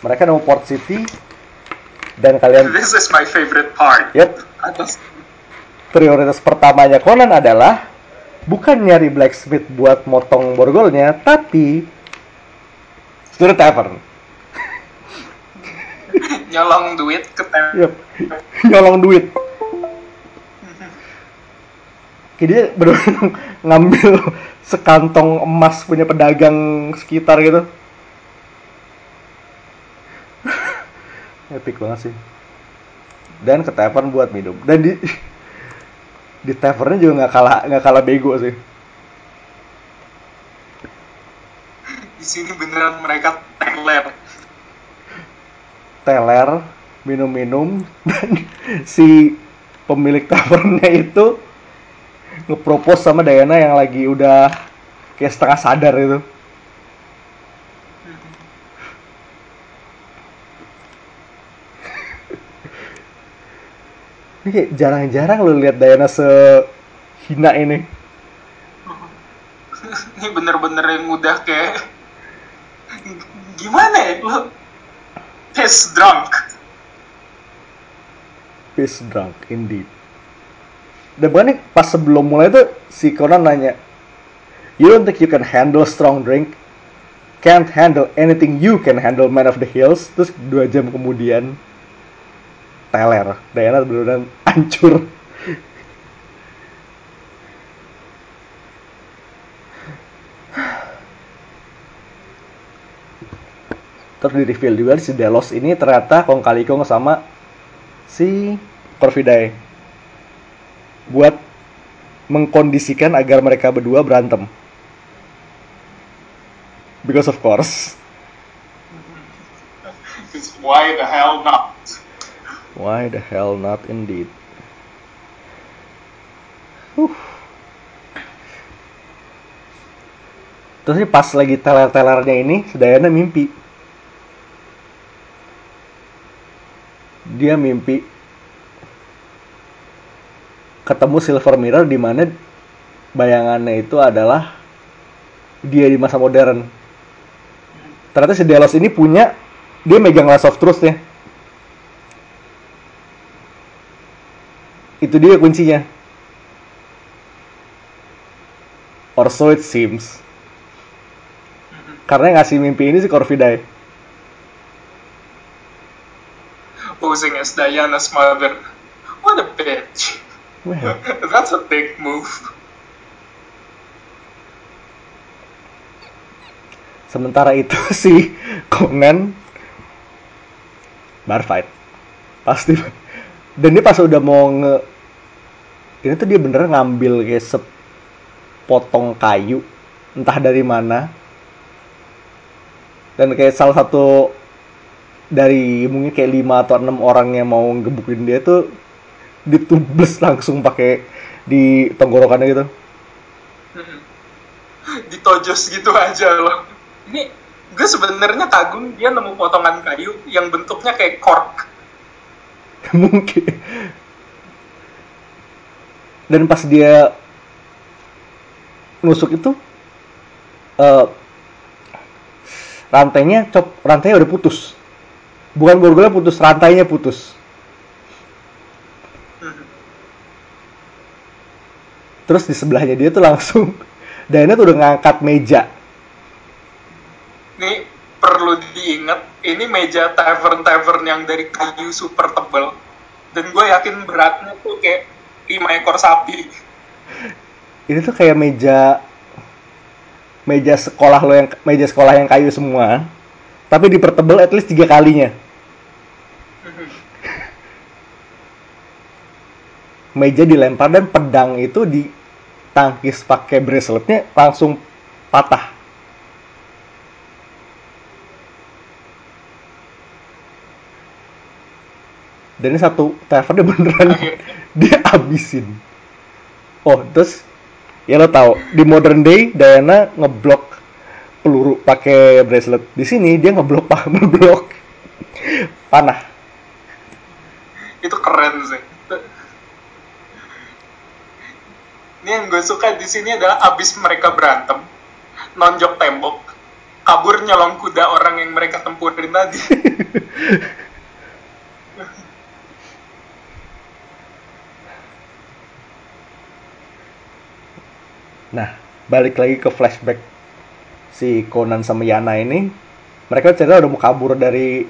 [0.05, 1.03] mereka nemu port city
[2.19, 4.11] dan kalian This is my favorite part.
[4.11, 4.43] Yep.
[4.59, 4.99] Atas
[5.95, 7.87] prioritas pertamanya Conan adalah
[8.43, 11.87] bukan nyari blacksmith buat motong borgolnya, tapi
[13.39, 14.08] to the tavern.
[16.49, 17.91] Nyolong duit ke Yep.
[18.69, 19.29] Nyolong duit.
[22.39, 22.95] Jadi bener
[23.67, 24.31] ngambil
[24.63, 27.67] sekantong emas punya pedagang sekitar gitu.
[31.59, 32.13] Epic banget sih.
[33.43, 34.55] Dan ke tavern buat minum.
[34.63, 34.95] Dan di
[36.39, 38.55] di tavernnya juga nggak kalah nggak kalah bego sih.
[42.19, 44.28] Di sini beneran mereka teler.
[46.03, 46.61] Teler
[47.07, 48.29] minum-minum dan
[48.93, 49.35] si
[49.87, 51.39] pemilik tavernnya itu
[52.45, 54.51] ngepropose sama Diana yang lagi udah
[55.17, 56.21] kayak setengah sadar itu
[64.45, 67.81] ini kayak jarang-jarang lo lihat Diana sehina ini.
[70.19, 71.79] Ini bener-bener yang udah kayak
[73.55, 74.58] gimana ya lo
[75.59, 76.31] piss drunk.
[78.79, 79.83] Piss drunk indeed.
[81.19, 83.75] Dan bahkan nih, pas sebelum mulai tuh si Conan nanya,
[84.79, 86.55] You don't think you can handle strong drink?
[87.43, 90.07] Can't handle anything you can handle man of the hills?
[90.15, 91.59] Terus dua jam kemudian
[92.95, 93.35] teler.
[93.51, 95.03] Diana benar-benar hancur.
[104.19, 107.23] Terus di reveal juga si Delos ini ternyata kong kali kong sama
[108.03, 108.59] si
[108.99, 109.55] Corvidae
[111.07, 111.39] buat
[112.27, 114.45] mengkondisikan agar mereka berdua berantem.
[117.07, 117.95] Because of course.
[120.59, 121.73] Why the hell not?
[122.75, 124.27] Why the hell not indeed?
[126.99, 127.15] Huh.
[130.83, 133.58] Terus ini pas lagi teler-telernya ini, si Diana mimpi.
[137.25, 138.05] dia mimpi
[140.87, 142.25] ketemu silver mirror di mana
[143.13, 144.55] bayangannya itu adalah
[145.61, 146.65] dia di masa modern.
[148.15, 149.35] Ternyata si Delos ini punya
[149.85, 150.97] dia megang Last of Truth ya.
[154.99, 155.85] Itu dia kuncinya.
[159.15, 160.19] Or so it seems.
[162.09, 163.61] Karena yang ngasih mimpi ini si Corvidae.
[166.99, 168.55] Posing as Diana's mother.
[169.23, 170.19] What a bitch.
[170.67, 170.99] well,
[171.31, 172.27] That's a big move.
[177.09, 178.31] sementara itu si
[178.69, 179.33] Conan
[181.25, 181.65] bar fight
[182.45, 182.77] pasti
[183.59, 184.75] dan dia pas udah mau nge
[185.99, 189.61] ini tuh dia bener ngambil kayak sepotong kayu
[190.15, 191.11] entah dari mana
[193.19, 194.31] dan kayak salah satu
[195.29, 198.69] dari mungkin kayak lima atau enam orang yang mau gebukin dia tuh
[199.45, 201.05] ditubles langsung pakai
[201.45, 202.65] di tenggorokannya gitu
[205.09, 206.65] Ditojos gitu aja loh.
[207.13, 207.29] Ini
[207.77, 211.69] gue sebenarnya kagum dia nemu potongan kayu yang bentuknya kayak cork.
[212.95, 213.59] mungkin
[216.29, 217.11] dan pas dia
[219.01, 219.51] nusuk itu
[220.79, 221.05] eh
[222.89, 224.73] rantainya cop rantainya udah putus
[225.57, 227.33] bukan borgolnya putus rantainya putus
[232.29, 233.73] terus di sebelahnya dia tuh langsung
[234.29, 235.61] Diana tuh udah ngangkat meja
[237.59, 237.83] Nih
[238.23, 242.71] perlu diingat, ini meja tavern-tavern yang dari kayu super tebal.
[243.35, 245.03] Dan gue yakin beratnya tuh kayak
[245.51, 246.47] 5 ekor sapi.
[247.89, 249.01] ini tuh kayak meja
[250.45, 253.05] meja sekolah lo yang meja sekolah yang kayu semua
[253.69, 255.31] tapi dipertebal at least tiga kalinya.
[260.17, 264.75] Meja dilempar dan pedang itu ditangkis pakai braceletnya langsung
[265.29, 265.71] patah.
[272.59, 274.09] Dan ini satu tavernnya beneran.
[274.79, 275.89] Dia abisin
[276.89, 277.43] oh terus
[278.07, 280.78] ya lo tahu di modern day Diana ngeblok
[281.39, 284.63] peluru pakai bracelet di sini dia ngeblok ngeblok
[285.87, 286.27] panah
[287.99, 288.81] Itu keren sih.
[292.23, 294.79] Ini yang gue suka di sini adalah abis mereka berantem,
[295.59, 296.39] nonjok tembok,
[297.03, 299.59] kabur nyolong kuda orang yang mereka tempurin tadi.
[308.49, 308.73] Nah,
[309.05, 310.17] balik lagi ke flashback
[311.13, 312.69] si Conan sama Yana ini.
[313.29, 314.89] Mereka cerita udah mau kabur dari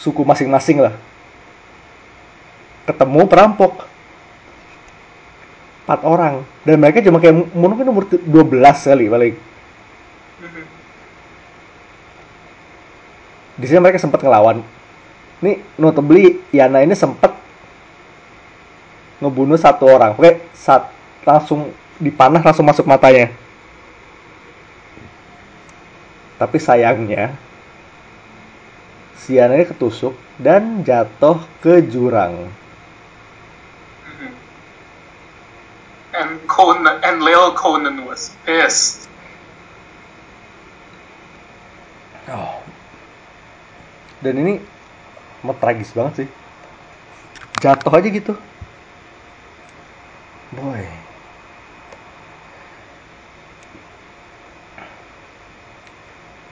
[0.00, 0.94] suku masing-masing lah.
[2.88, 3.84] Ketemu perampok.
[5.84, 6.34] Empat orang.
[6.64, 8.24] Dan mereka cuma kayak mungkin umur 12
[8.88, 9.34] kali paling.
[13.60, 14.64] Di sini mereka sempat ngelawan.
[15.44, 17.36] Nih, notably Yana ini sempat
[19.20, 20.16] ngebunuh satu orang.
[20.16, 20.88] Oke, saat
[21.28, 21.68] langsung
[22.00, 23.28] dipanah langsung masuk matanya.
[26.40, 27.36] Tapi sayangnya
[29.20, 32.48] si Yana ini ketusuk dan jatuh ke jurang.
[36.16, 39.04] And Conan and Lil Conan was pissed.
[42.32, 42.64] Oh.
[44.24, 44.64] Dan ini
[45.44, 46.28] mau tragis banget sih.
[47.60, 48.32] Jatuh aja gitu.
[50.56, 51.09] Boy.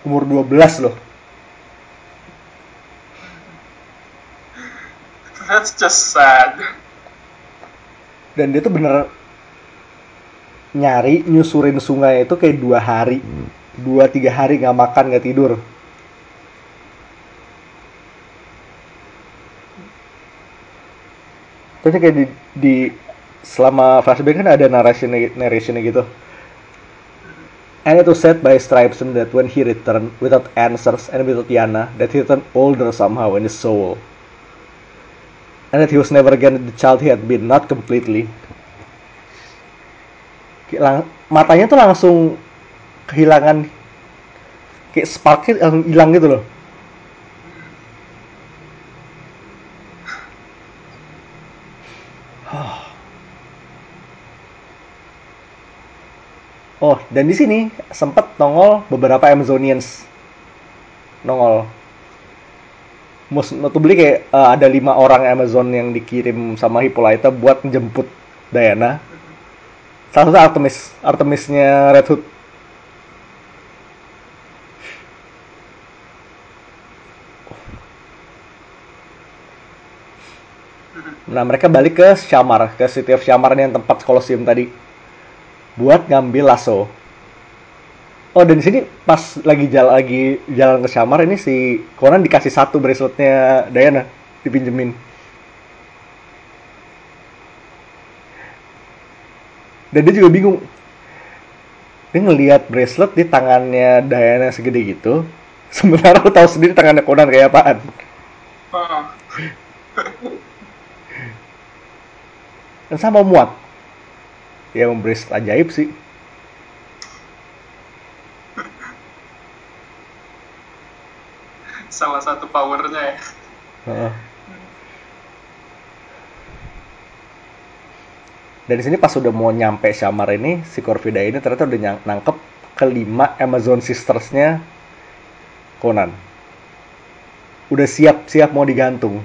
[0.06, 0.94] Umur 12 loh.
[5.48, 6.60] That's just sad.
[8.36, 9.08] Dan dia tuh bener
[10.76, 13.24] nyari nyusurin sungai itu kayak dua hari.
[13.80, 15.56] Dua tiga hari nggak makan nggak tidur.
[21.80, 22.76] Terus kayak di, di
[23.40, 26.04] selama flashback kan ada narration narrationnya gitu.
[27.84, 31.96] And it was said by Stripes that when he returned without answers and without Yana,
[31.98, 33.96] that he turned older somehow in his soul.
[35.72, 38.28] And that he was never again the child he had been, not completely.
[40.68, 42.16] Kayak matanya tuh langsung
[43.08, 43.68] kehilangan
[44.92, 46.42] kayak sparknya hilang gitu loh.
[56.78, 60.06] Oh, dan di sini sempat nongol beberapa Amazonians.
[61.26, 61.66] Nongol.
[63.34, 68.06] Most notably kayak eh, ada lima orang Amazon yang dikirim sama Hippolyta buat jemput
[68.54, 69.02] Diana.
[70.14, 72.22] Salah satu Artemis, Artemisnya Red Hood.
[81.28, 84.87] Nah, mereka balik ke Shamar, ke City of Shamar yang tempat Colosseum tadi.
[85.78, 86.90] Buat ngambil lasso.
[88.36, 90.22] Oh, dan di sini pas lagi jalan lagi
[90.52, 94.04] jalan ke Shamar ini si Conan dikasih satu braceletnya Diana
[94.42, 94.92] dipinjemin.
[99.88, 100.58] Dan dia juga bingung.
[102.12, 105.24] Dia ngelihat bracelet di tangannya Diana segede gitu.
[105.74, 107.78] Sementara aku tahu sendiri tangannya Conan kayak apaan.
[112.88, 113.67] Dan sama muat.
[114.76, 115.88] Ya, bracelet ajaib sih.
[121.88, 123.16] Salah satu powernya ya.
[128.68, 132.02] Dan di sini pas udah mau nyampe Shamar ini, si Corvida ini ternyata udah nyang-
[132.04, 132.36] nangkep
[132.76, 134.60] kelima Amazon Sisters-nya
[135.80, 136.12] Conan.
[137.72, 139.24] Udah siap-siap mau digantung.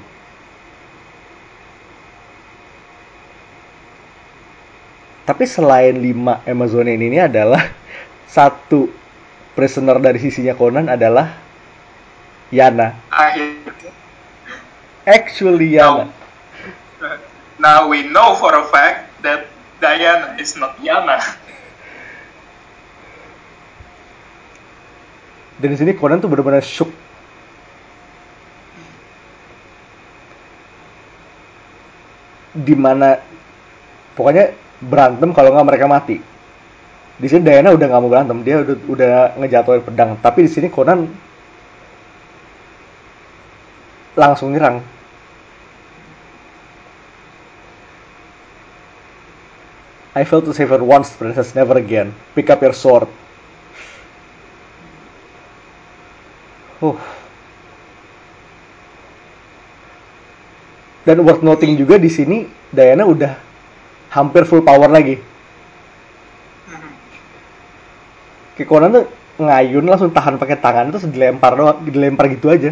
[5.24, 7.72] Tapi selain lima Amazon ini, ini adalah
[8.28, 8.92] satu
[9.56, 11.40] prisoner dari sisinya Conan adalah
[12.52, 12.98] Yana.
[15.08, 16.12] Actually Yana.
[17.56, 19.48] Now we know for a fact that
[19.80, 21.24] Diana is not Yana.
[25.62, 26.92] Dan di sini Conan tuh benar-benar shook.
[32.52, 33.18] Di mana
[34.20, 36.18] pokoknya berantem kalau nggak mereka mati.
[37.14, 40.12] Di sini Diana udah nggak mau berantem, dia udah udah ngejatuhin pedang.
[40.20, 41.08] Tapi di sini Conan
[44.18, 44.82] langsung nyerang.
[50.14, 52.14] I failed to save her once, princess, never again.
[52.38, 53.10] Pick up your sword.
[56.78, 56.94] Uh.
[61.04, 63.53] Dan worth noting juga di sini Diana udah
[64.14, 65.18] hampir full power lagi.
[68.54, 69.06] Kayak Conan tuh
[69.42, 72.70] ngayun langsung tahan pakai tangan terus dilempar doang, dilempar gitu aja.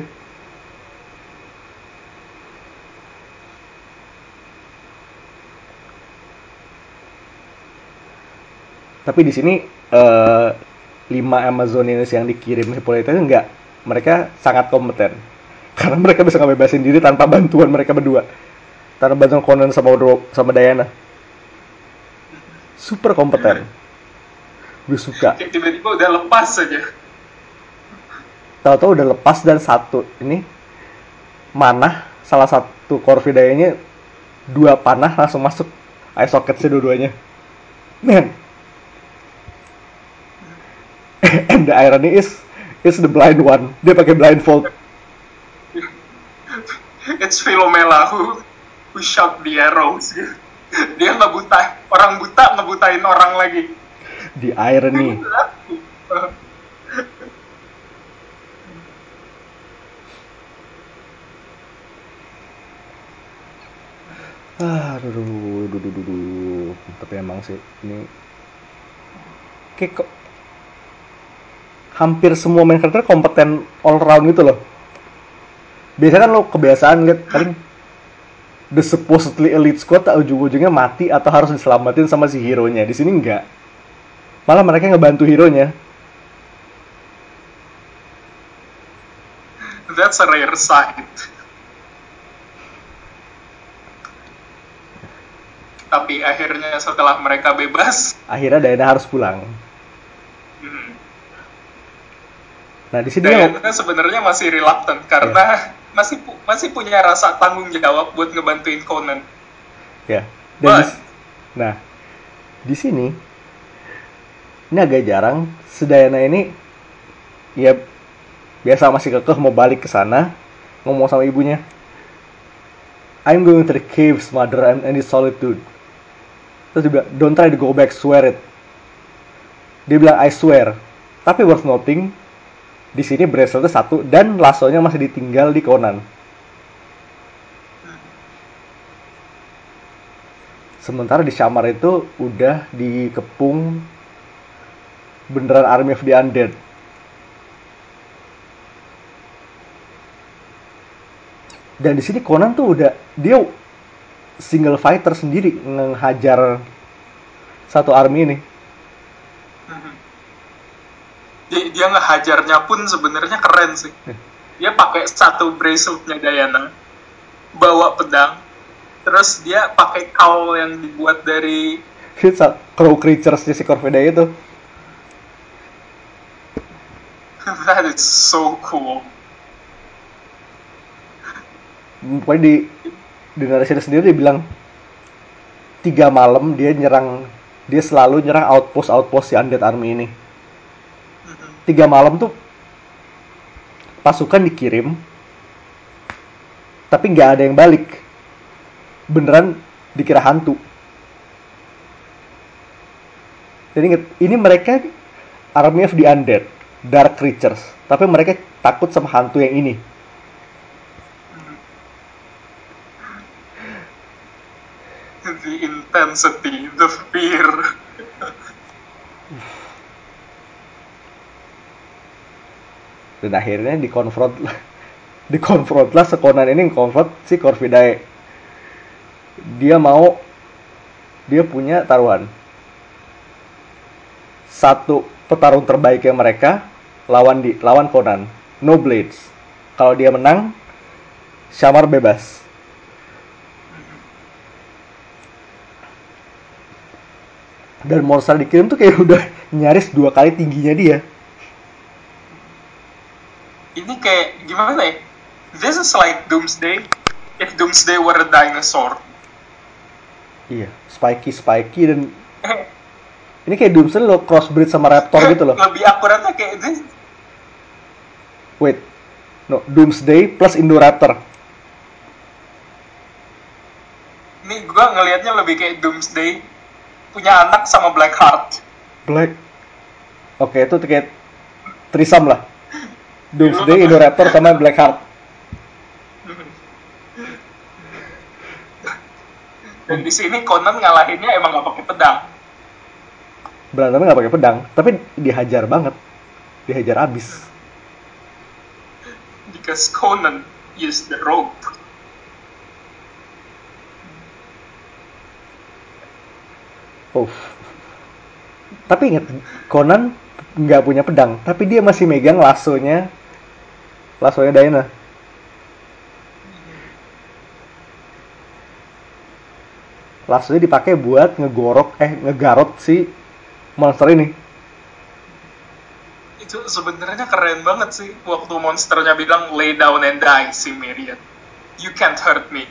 [9.02, 9.54] Tapi di sini
[9.90, 10.50] eh,
[11.10, 13.50] lima Amazonis yang dikirim Hippolyta itu enggak,
[13.90, 15.18] mereka sangat kompeten.
[15.80, 18.22] Karena mereka bisa ngebebasin diri tanpa bantuan mereka berdua.
[19.02, 19.98] Tanpa bantuan Conan sama
[20.30, 20.86] sama Diana.
[22.82, 23.62] Super kompeten.
[24.90, 25.38] Gue suka.
[25.38, 26.82] Kayak tiba-tiba udah lepas aja.
[28.66, 30.42] Tahu-tahu udah lepas dan satu ini
[31.54, 33.78] mana salah satu Corvidanya
[34.50, 35.70] dua panah langsung masuk
[36.18, 37.14] eye socket sih dua-duanya.
[38.02, 38.34] Man.
[41.54, 42.42] And the irony is
[42.82, 43.78] is the blind one.
[43.86, 44.74] Dia pakai blindfold.
[47.22, 48.42] It's Philomela who
[48.94, 50.18] who shot the arrows.
[51.00, 51.60] Dia ngebuta
[51.92, 53.64] orang buta ngebutain orang lagi.
[54.40, 55.20] The irony.
[64.62, 66.70] Ah, aduh, aduh, aduh, aduh, aduh.
[67.02, 68.06] Tapi emang sih ini
[69.74, 70.10] kayak kok
[71.98, 74.62] hampir semua main karakter kompeten all round gitu loh.
[75.98, 77.58] Biasanya kan lo kebiasaan lihat paling
[78.72, 82.88] the supposedly elite squad tak ujung-ujungnya mati atau harus diselamatin sama si hero-nya.
[82.88, 83.44] Di sini enggak.
[84.48, 85.76] Malah mereka ngebantu hero-nya.
[89.92, 91.12] That's a rare sight.
[95.92, 99.44] Tapi akhirnya setelah mereka bebas, Akhirnya Diana harus pulang.
[100.64, 100.90] hmm,
[102.96, 108.16] Nah, di sini Diana sebenarnya masih reluctant karena masih pu- masih punya rasa tanggung jawab
[108.16, 109.20] buat ngebantuin Conan.
[110.08, 110.24] Ya.
[110.60, 111.00] Dan But- di-
[111.58, 111.74] nah,
[112.64, 113.08] di sini
[114.72, 116.54] ini agak jarang Sedayana ini
[117.58, 117.76] ya
[118.62, 120.32] biasa masih kekeh mau balik ke sana
[120.86, 121.58] ngomong sama ibunya.
[123.22, 125.62] I'm going to the caves, mother, and in the solitude.
[126.74, 128.38] Terus dia bilang, don't try to go back, swear it.
[129.86, 130.74] Dia bilang, I swear.
[131.22, 132.10] Tapi worth noting,
[132.92, 136.04] di sini braceletnya satu dan lasonya masih ditinggal di Conan.
[140.82, 143.80] Sementara di Shamar itu udah dikepung
[145.32, 146.52] beneran Army of the Undead.
[151.82, 153.40] Dan di sini Conan tuh udah dia
[154.42, 156.60] single fighter sendiri ngehajar
[157.70, 158.38] satu army ini.
[161.52, 163.92] Dia, dia ngehajarnya pun sebenarnya keren sih.
[164.56, 166.72] Dia pakai satu braceletnya Diana,
[167.60, 168.40] bawa pedang,
[169.04, 171.84] terus dia pakai cowl yang dibuat dari
[172.78, 174.32] crow creatures di si Corvidae itu.
[177.68, 179.04] That is so cool.
[182.00, 182.54] Pokoknya di
[183.32, 184.44] di narasi sendiri dia bilang
[185.82, 187.26] tiga malam dia nyerang
[187.66, 190.08] dia selalu nyerang outpost outpost si undead army ini
[191.66, 192.32] tiga malam tuh
[194.02, 194.98] pasukan dikirim
[196.92, 197.88] tapi nggak ada yang balik.
[199.08, 199.56] Beneran
[199.96, 200.60] dikira hantu.
[203.72, 204.84] Jadi inget ini mereka
[205.56, 206.44] army of the undead
[206.84, 209.80] dark creatures tapi mereka takut sama hantu yang ini.
[215.42, 217.48] The intensity the fear
[223.22, 224.34] dan akhirnya dikonfront
[225.34, 228.02] dikonfront lah sekonan ini konfront si Corvidae.
[229.62, 230.18] Dia mau
[231.30, 232.26] dia punya taruhan.
[234.52, 236.66] Satu petarung terbaik yang mereka
[237.08, 238.26] lawan di lawan Conan.
[238.60, 239.18] No blades.
[239.78, 240.54] Kalau dia menang
[241.54, 242.42] Shamar bebas.
[247.82, 250.98] Dan monster dikirim tuh kayak udah nyaris dua kali tingginya dia
[253.76, 254.94] ini kayak gimana ya?
[255.56, 256.84] This is like Doomsday.
[257.42, 259.00] If Doomsday were a dinosaur.
[260.52, 262.00] Iya spiky spiky dan
[263.48, 265.56] ini kayak Doomsday lo crossbreed sama Raptor gitu loh.
[265.56, 266.84] Lebih akuratnya kayak this.
[268.60, 268.78] Wait
[269.48, 271.18] no Doomsday plus Indoraptor.
[274.46, 276.44] Ini gua ngelihatnya lebih kayak Doomsday.
[277.12, 278.64] Punya anak sama Blackheart
[279.06, 279.34] Black
[280.38, 281.10] oke itu kayak
[281.90, 282.46] trisam lah
[283.32, 285.00] Doomsday Indoraptor sama Blackheart
[289.88, 292.18] dan di sini Conan ngalahinnya emang gak pakai pedang.
[293.72, 295.94] Berantemnya nggak pakai pedang tapi dihajar banget.
[296.68, 297.52] Dihajar abis
[299.62, 300.44] because Conan
[300.76, 301.54] used the rope.
[307.14, 307.30] Oh
[308.88, 309.24] tapi inget
[309.72, 310.12] Conan
[310.60, 313.08] nggak punya pedang tapi dia masih megang lasonya
[314.22, 314.84] lasonya Diana
[320.30, 323.04] lasonya dipakai buat ngegorok eh ngegarot si
[323.76, 324.32] monster ini.
[326.40, 331.20] Itu sebenarnya keren banget sih waktu monsternya bilang lay down and die si Myriad
[331.82, 332.70] you can't hurt me.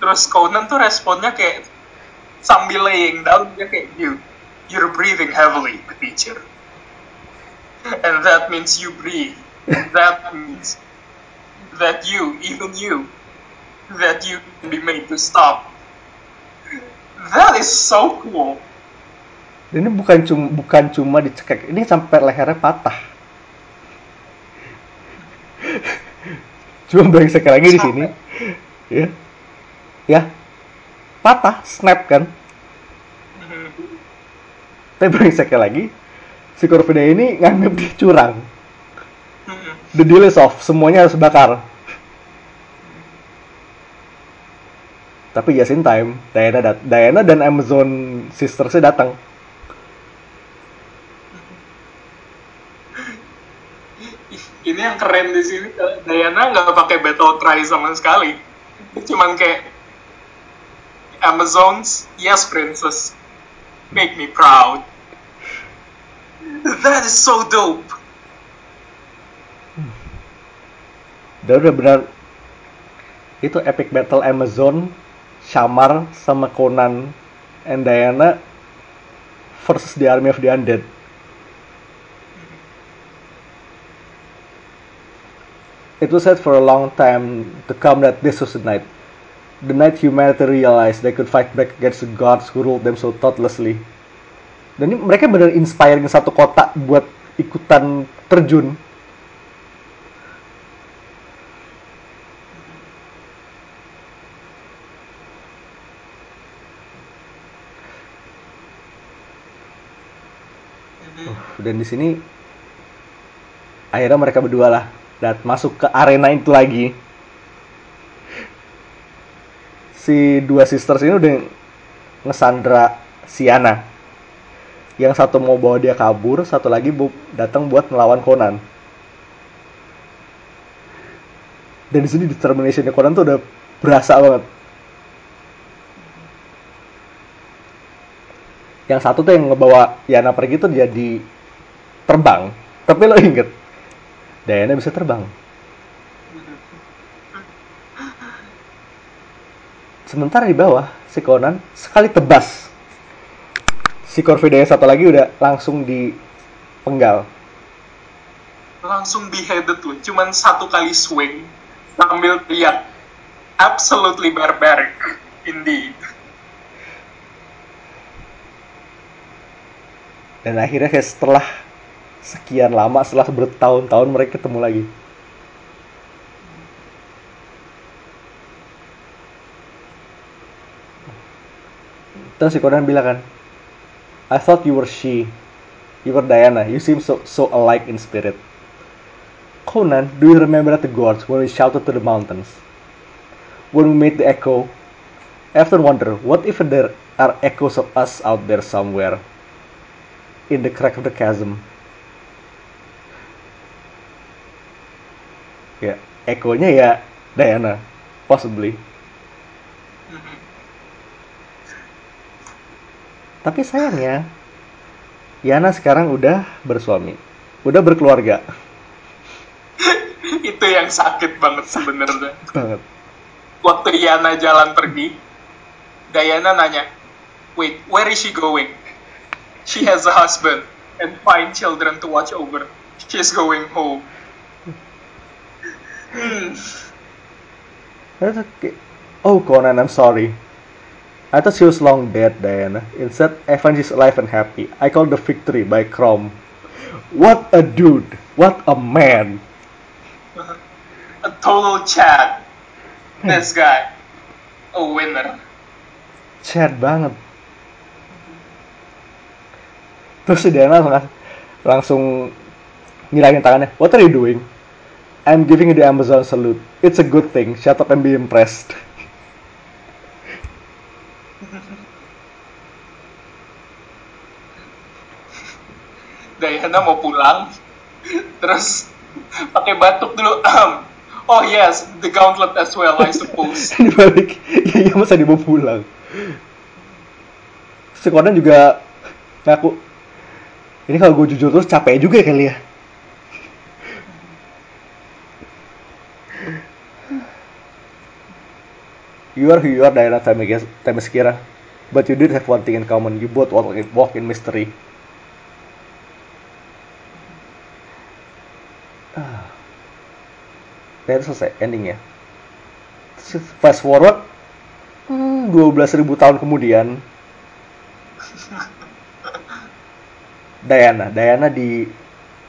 [0.00, 1.68] Terus Conan tuh responnya kayak
[2.40, 4.16] sambil laying down dia kayak you
[4.70, 6.40] you're breathing heavily teacher.
[7.86, 10.78] And that means you breathe that means
[11.78, 13.08] that you even you
[13.98, 15.70] that you can be made to stop.
[17.34, 18.58] That is so cool.
[19.74, 22.94] Ini bukan cuma bukan cuma dicekek ini sampai lehernya patah.
[26.86, 28.06] Cuma brengsek lagi di sini.
[28.86, 29.10] Ya.
[30.06, 30.30] Ya.
[31.18, 32.30] Patah snap kan?
[35.02, 35.90] Tapi brengsek lagi
[36.56, 38.38] si Corvida ini nganggep dia curang
[39.96, 40.60] the deal is off.
[40.60, 41.64] Semuanya harus bakar.
[45.32, 47.88] Tapi just in time Diana, dat Diana dan Amazon
[48.32, 49.12] Sistersnya datang.
[54.66, 55.68] Ini yang keren di sini
[56.08, 58.36] Diana nggak pakai battle cry sama sekali.
[58.96, 59.64] Cuman kayak
[61.20, 63.12] Amazons yes princess.
[63.92, 64.84] Make me proud.
[66.64, 67.95] That is so dope
[71.46, 71.98] dan udah benar
[73.40, 74.90] itu epic battle Amazon
[75.46, 77.14] Shamar sama Conan
[77.62, 78.42] and Diana
[79.62, 80.82] versus the army of the undead
[85.96, 88.84] It was said for a long time to come that this was the night.
[89.64, 93.16] The night humanity realized they could fight back against the gods who ruled them so
[93.16, 93.80] thoughtlessly.
[94.76, 97.08] Dan ini mereka benar inspiring satu kota buat
[97.40, 98.76] ikutan terjun.
[111.66, 112.14] dan di sini
[113.90, 114.84] akhirnya mereka berdua lah
[115.18, 116.94] dat masuk ke arena itu lagi.
[119.98, 121.34] Si dua sisters ini udah
[122.22, 122.94] ngesandra
[123.26, 123.82] Siana.
[124.94, 128.62] Yang satu mau bawa dia kabur satu lagi bu datang buat melawan Conan.
[131.90, 133.38] Dan di sini determinationnya Conan tuh udah
[133.82, 134.46] berasa banget.
[138.86, 141.18] Yang satu tuh yang ngebawa Yana pergi tuh jadi
[142.06, 142.54] terbang.
[142.86, 143.50] Tapi lo inget
[144.46, 145.26] Diana bisa terbang.
[150.06, 152.70] Sementara di bawah si Conan sekali tebas.
[154.06, 157.26] Si Corvidea satu lagi udah langsung dipenggal
[158.86, 159.98] langsung beheaded loh.
[160.00, 161.42] Cuman satu kali swing
[161.98, 162.86] sambil teriak
[163.58, 164.94] absolutely barbaric
[165.44, 165.92] indeed.
[170.46, 171.42] Dan akhirnya kayak setelah
[172.22, 174.84] sekian lama setelah bertahun-tahun mereka ketemu lagi.
[182.36, 183.18] Terus si Conan bilang kan
[184.28, 185.24] I thought you were she.
[186.04, 186.66] You were Diana.
[186.68, 188.36] You seem so so alike in spirit.
[189.64, 192.46] Conan do you remember at the gorge when we shouted to the mountains?
[193.72, 194.68] When we made the echo?
[195.56, 199.18] I often wonder what if there are echoes of us out there somewhere?
[200.52, 201.58] In the crack of the chasm
[205.80, 206.90] ya ekonya ya
[207.36, 207.76] Diana
[208.26, 208.74] possibly.
[213.46, 214.26] Tapi sayangnya
[215.46, 217.14] Yana sekarang udah bersuami
[217.62, 218.42] udah berkeluarga.
[220.50, 222.34] Itu yang sakit banget sebenarnya.
[222.50, 222.80] Banget.
[223.62, 225.14] Waktu Yana jalan pergi
[226.10, 226.88] Diana nanya
[227.54, 228.72] wait where is she going?
[229.66, 230.62] She has a husband
[231.02, 232.66] and five children to watch over.
[233.06, 234.02] She's going home
[236.12, 236.54] hmm.
[238.20, 238.74] That's okay.
[239.24, 240.34] Oh Conan, I'm sorry.
[241.32, 242.86] I thought she was long dead, Diana.
[242.96, 244.70] Instead, I find she's alive and happy.
[244.80, 246.30] I call the victory by Chrome.
[247.10, 248.16] What a dude!
[248.36, 249.40] What a man!
[251.26, 252.42] a total Chad
[253.24, 253.90] this guy
[254.76, 255.40] a winner
[256.46, 257.10] Chad banget.
[260.22, 261.10] Terus si Diana langsung,
[261.66, 262.02] langsung
[263.10, 263.74] ngilangin tangannya.
[263.82, 264.38] What are you doing?
[265.26, 266.62] I'm giving you the Amazon salute.
[266.82, 267.58] It's a good thing.
[267.58, 268.70] Shut up and be impressed.
[276.38, 277.50] Diana mau pulang
[278.38, 278.92] terus
[279.50, 280.44] pakai batuk dulu
[281.32, 285.82] oh yes the gauntlet as well I suppose Dibalik, ya, ya masa dibawa pulang.
[288.06, 288.78] Conan juga
[289.42, 289.74] ngaku,
[290.86, 292.54] ini kalau gue jujur terus capek juga kali ya.
[299.36, 301.36] You are who you are, Diana Themyscira.
[301.92, 303.20] But you did have one thing in common.
[303.20, 304.72] You both walk in, walk in mystery.
[309.12, 309.44] Ah.
[311.04, 312.00] Dan itu selesai endingnya.
[313.20, 314.24] Terus Fast forward
[315.12, 316.98] hmm, 12.000 tahun kemudian
[320.66, 321.86] Diana, Diana di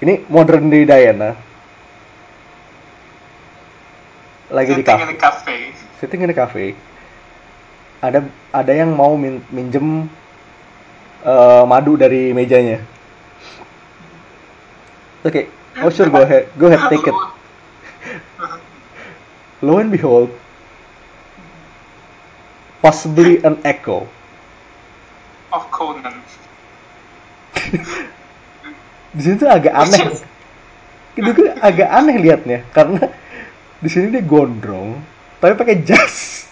[0.01, 1.38] ini modern day Diana
[4.49, 6.77] lagi di cafe sitting in a cafe
[8.01, 10.09] ada ada yang mau min, minjem
[11.25, 12.81] eh, madu dari mejanya.
[15.25, 15.49] Oke
[15.81, 17.17] oh sure go ahead go ahead take it.
[19.65, 20.29] Lo and behold
[22.81, 24.05] possibly an echo.
[25.49, 26.21] Of Conan.
[29.17, 30.05] Di sini tuh agak aneh.
[31.17, 33.09] Itu agak aneh liatnya karena
[33.81, 36.47] di sini dia gondrong tapi pakai jas.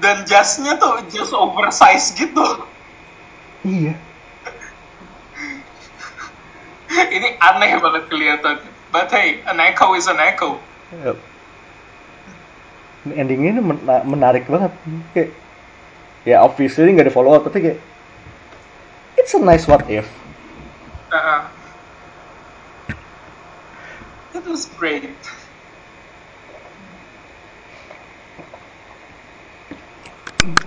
[0.00, 2.44] Dan jasnya tuh jas oversize gitu.
[3.64, 3.96] Iya.
[6.94, 8.60] Ini aneh banget kelihatan.
[8.92, 10.60] But hey an echo is an echo.
[10.92, 11.18] Yep.
[13.08, 14.70] Ini endingnya ini mena- menarik banget.
[15.16, 15.30] Kayak
[16.24, 17.78] ya obviously nggak ada follow up tapi kayak
[19.16, 20.04] it's a nice what if.
[21.14, 21.46] Uh,
[24.34, 25.14] it was great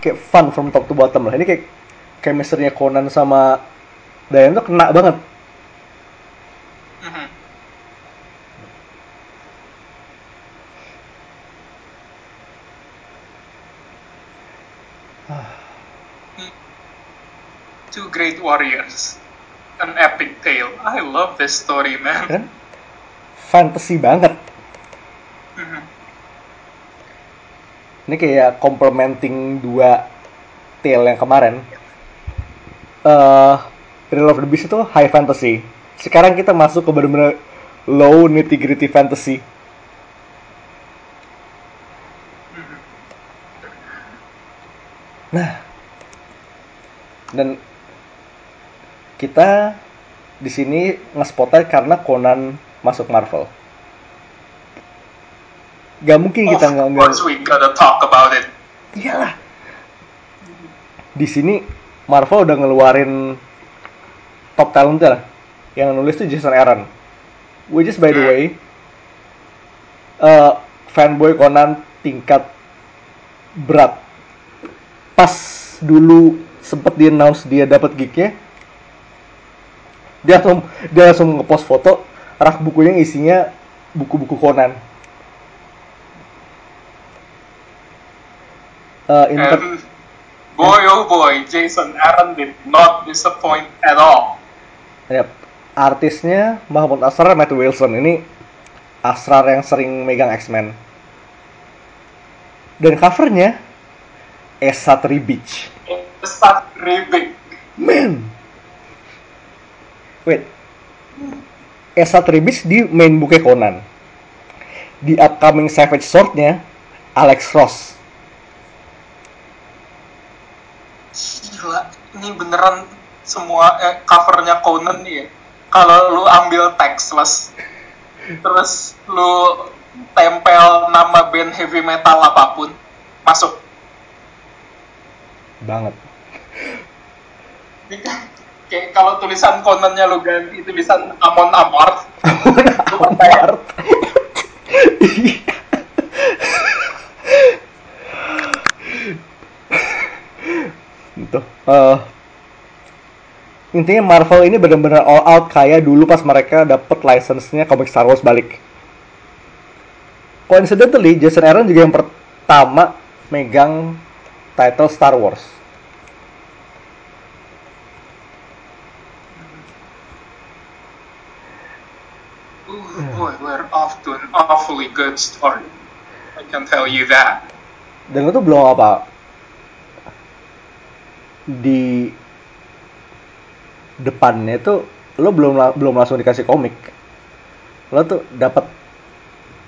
[0.02, 1.64] kayak fun from top to bottom lah ini kayak
[2.22, 3.62] chemistry-nya Conan sama
[4.28, 5.16] Diane tuh kena banget
[6.98, 7.30] Mhm.
[17.94, 19.18] Two great warriors.
[19.78, 20.74] An epic tale.
[20.82, 22.26] I love this story, man.
[22.28, 22.44] kan
[23.48, 24.27] fantasy banget
[28.08, 30.08] ini kayak complementing dua
[30.80, 31.60] tale yang kemarin.
[33.03, 33.58] Eh
[34.08, 35.60] Real of the Beast itu high fantasy.
[35.99, 37.36] Sekarang kita masuk ke bener-bener
[37.84, 39.43] low nitty gritty fantasy.
[45.36, 45.60] Nah
[47.36, 47.60] dan
[49.20, 49.76] kita
[50.39, 53.49] di sini nge-spotlight karena Conan masuk Marvel.
[56.06, 58.45] Gak mungkin kita nggak of nggak course we gotta talk about it.
[58.93, 59.34] iyalah.
[61.18, 61.66] Di sini
[62.06, 63.34] Marvel udah ngeluarin
[64.54, 65.22] top talent lah.
[65.74, 66.86] Yang nulis tuh Jason Aaron.
[67.74, 68.41] Which is by the way
[70.22, 70.52] eh,
[70.93, 72.45] fanboy Conan tingkat
[73.58, 73.98] berat.
[75.18, 75.34] Pas
[75.82, 78.38] dulu sempet di announce dia dapat gignya,
[80.22, 80.62] dia langsung
[80.93, 82.06] dia langsung ngepost foto
[82.38, 83.50] rak bukunya isinya
[83.98, 84.87] buku-buku Conan.
[89.08, 89.80] Eh, in ter- And
[90.60, 94.36] boy oh boy, Jason Aaron did not disappoint at all.
[95.08, 95.32] Yap.
[95.78, 98.26] Artisnya Mahmud Asrar Matt Wilson ini
[99.05, 100.74] Asrar yang sering megang X-Men.
[102.82, 103.62] Dan covernya
[104.58, 105.70] Esa Tribich.
[106.20, 107.38] It's not really
[107.78, 108.26] Man.
[110.26, 110.43] Wait.
[111.93, 113.76] Esa Tribich di main booknya Conan.
[114.97, 116.58] Di upcoming Savage Sword-nya
[117.14, 117.93] Alex Ross.
[121.14, 122.89] Gila, ini beneran
[123.22, 125.26] semua eh, covernya Conan nih ya.
[125.68, 127.51] Kalau lu ambil textless,
[128.39, 129.68] terus lu
[130.15, 132.72] tempel nama band heavy metal apa pun,
[133.28, 133.59] masuk.
[135.68, 135.93] Banget.
[137.91, 138.20] Kan
[138.68, 143.59] kayak kalau tulisan Conannya lu ganti tulisan Amon Amarth, Amart.
[151.18, 151.39] Itu.
[151.41, 151.97] eh,
[153.74, 158.22] intinya Marvel ini benar-benar all out kayak dulu pas mereka dapet license-nya komik Star Wars
[158.22, 158.61] balik.
[160.47, 162.95] Coincidentally, Jason Aaron juga yang pertama
[163.28, 163.97] megang
[164.55, 165.43] title Star Wars.
[172.72, 175.65] Ooh, boy, we're off to an awfully good start.
[176.39, 177.47] I can tell you that.
[178.07, 179.03] dan itu belum apa
[181.48, 182.12] di
[183.98, 184.84] depannya itu
[185.18, 186.76] lo belum belum langsung dikasih komik.
[187.89, 188.68] Lo tuh dapat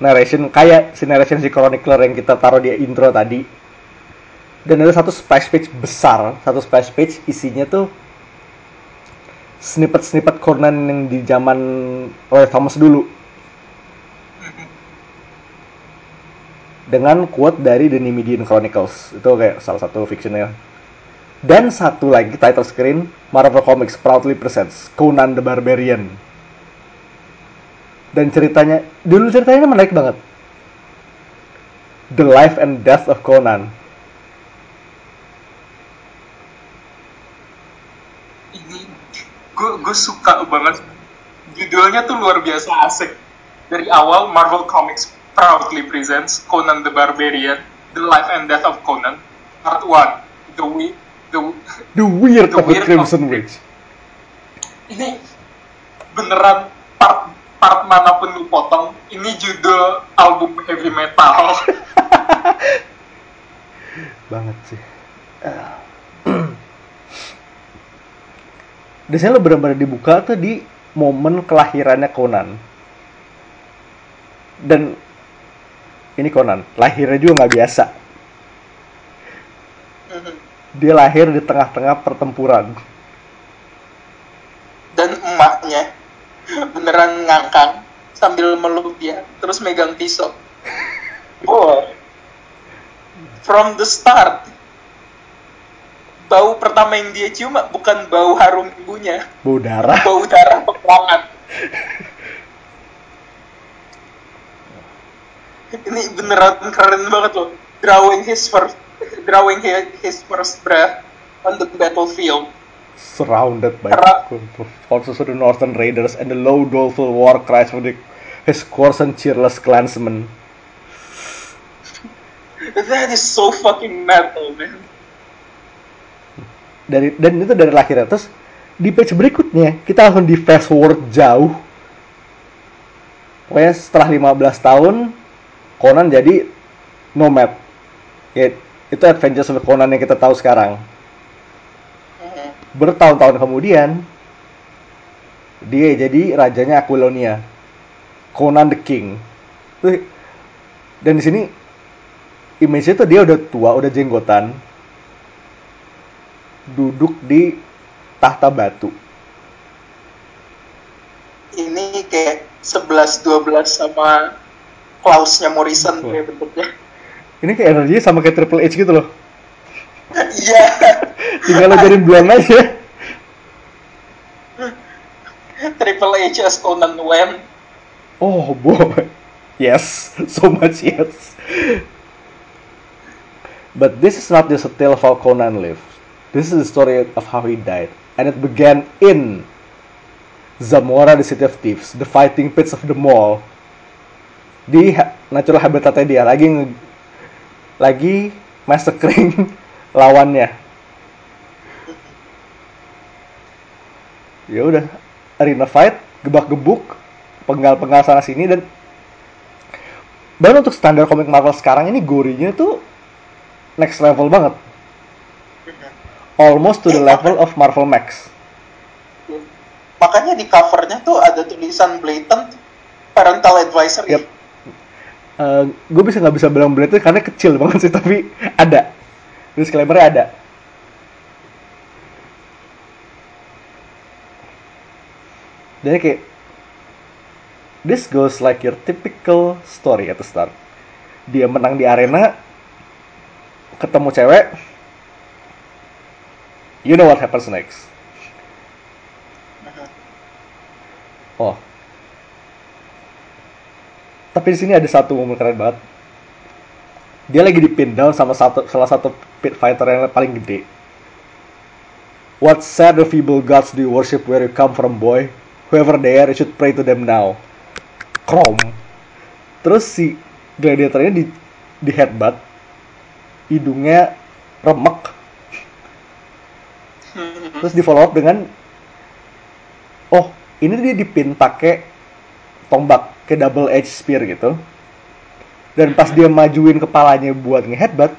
[0.04, 3.42] narration kayak si narration si chronicler yang kita taruh di intro tadi.
[4.60, 7.88] Dan ada satu splash page besar satu splash page isinya tuh
[9.64, 11.60] snippet-snippet Conan yang di zaman
[12.28, 13.08] Roy Thomas dulu.
[16.90, 19.14] Dengan quote dari The Nimidian Chronicles.
[19.14, 20.50] Itu kayak salah satu fictionnya
[21.40, 26.12] dan satu lagi title screen Marvel Comics proudly presents Conan the Barbarian.
[28.12, 30.18] Dan ceritanya dulu ceritanya menarik banget.
[32.10, 33.70] The Life and Death of Conan.
[39.60, 40.82] Gue suka banget.
[41.54, 43.14] Judulnya tuh luar biasa asik.
[43.70, 47.62] Dari awal Marvel Comics proudly presents Conan the Barbarian
[47.94, 49.22] The Life and Death of Conan
[49.62, 50.98] Part 1 The We
[51.30, 51.40] The
[51.94, 53.54] The Weird The of the Crimson of- Witch.
[54.90, 55.22] Ini
[56.18, 57.30] beneran part
[57.62, 61.54] part mana pun lu potong ini judul album heavy metal.
[64.34, 64.82] Banget sih.
[69.10, 70.62] Sini lo benar-benar dibuka tuh di
[70.98, 72.48] momen kelahirannya Conan.
[74.60, 74.94] Dan
[76.18, 77.84] ini Conan lahirnya juga nggak biasa
[80.78, 82.78] dia lahir di tengah-tengah pertempuran.
[84.94, 85.96] Dan emaknya
[86.76, 87.82] beneran ngangkang
[88.14, 90.36] sambil meluk dia terus megang pisau.
[91.46, 91.96] Boy
[93.50, 94.46] from the start
[96.30, 99.26] bau pertama yang dia cium bukan bau harum ibunya.
[99.42, 100.06] Bau darah.
[100.06, 101.22] Bau darah peperangan.
[105.90, 107.50] Ini beneran keren banget loh.
[107.82, 108.78] Drawing his first
[109.26, 111.06] drawing his, his first breath
[111.46, 112.48] on the battlefield.
[112.96, 114.28] Surrounded by Ra-
[114.92, 117.96] forces of the Northern Raiders and the low doleful war cries from the,
[118.46, 120.28] his coarse and cheerless clansmen.
[122.76, 124.76] That is so fucking metal man.
[126.90, 128.28] Dari dan itu dari lahirnya terus
[128.76, 131.56] di page berikutnya kita langsung di fast forward jauh.
[133.48, 134.96] Pokoknya setelah 15 tahun
[135.80, 136.44] Conan jadi
[137.16, 137.56] nomad.
[138.36, 138.52] Ya
[138.90, 140.82] itu Adventures of Conan yang kita tahu sekarang.
[142.74, 144.02] Bertahun-tahun kemudian
[145.66, 147.42] dia jadi rajanya Aquilonia
[148.34, 149.18] Conan the King.
[151.00, 151.42] Dan di sini
[152.60, 154.54] image-nya tuh dia udah tua udah jenggotan.
[156.70, 157.58] Duduk di
[158.22, 158.94] tahta batu.
[161.58, 164.38] Ini kayak 11-12 sama
[165.02, 166.70] Klausnya Morrison kayak bentuknya.
[167.40, 169.08] Ini kayak energinya sama kayak Triple H gitu loh.
[170.16, 170.66] Iya.
[171.48, 172.60] Tinggal lo jadi blonde aja.
[175.60, 177.40] Triple H as Conan Wen.
[178.20, 179.08] Oh boy.
[179.60, 181.36] Yes, so much yes.
[183.76, 185.84] But this is not just a tale of how Conan lived.
[186.32, 187.92] This is the story of how he died.
[188.20, 189.48] And it began in
[190.60, 193.40] Zamora, the city of thieves, the fighting pits of the mall.
[194.68, 194.92] Di
[195.32, 196.68] natural habitatnya dia lagi
[197.80, 198.30] lagi
[198.68, 199.50] massacring
[199.98, 200.52] lawannya.
[204.50, 204.86] Ya udah,
[205.40, 206.98] arena fight, gebak-gebuk,
[207.48, 208.62] penggal-penggal sana sini dan
[210.38, 212.84] baru untuk standar komik Marvel sekarang ini gorinya tuh
[213.80, 214.54] next level banget.
[216.40, 218.32] Almost to the level of Marvel Max.
[220.00, 222.56] Makanya di covernya tuh ada tulisan blatant
[223.12, 224.16] parental advisory.
[224.16, 224.39] Yep.
[225.88, 228.28] Gue bisa nggak bisa bilang berat itu karena kecil banget sih tapi
[228.60, 228.92] ada.
[229.56, 230.26] Disclaimernya ada.
[235.80, 236.20] Jadi kayak
[237.88, 240.52] this goes like your typical story at the start.
[241.24, 242.36] Dia menang di arena
[243.80, 244.46] ketemu cewek
[246.84, 247.88] you know what happens next.
[251.40, 251.56] Oh
[254.40, 255.76] tapi di sini ada satu momen keren banget
[257.28, 259.12] dia lagi di pin down sama satu salah satu
[259.44, 260.64] pit fighter yang paling gede
[262.40, 265.28] What sad or feeble gods do you worship where you come from, boy?
[265.68, 267.36] Whoever they are, you should pray to them now.
[268.24, 268.56] Krom.
[269.60, 270.16] Terus si
[270.56, 271.24] gladiatornya di
[271.84, 272.40] di headbutt,
[273.52, 274.16] hidungnya
[274.64, 275.12] remek.
[277.60, 278.48] Terus di follow up dengan,
[280.08, 280.32] oh
[280.64, 281.84] ini dia dipin pakai
[282.70, 284.56] tombak ke double edge spear gitu.
[285.74, 288.14] Dan pas dia majuin kepalanya buat nge-headbutt,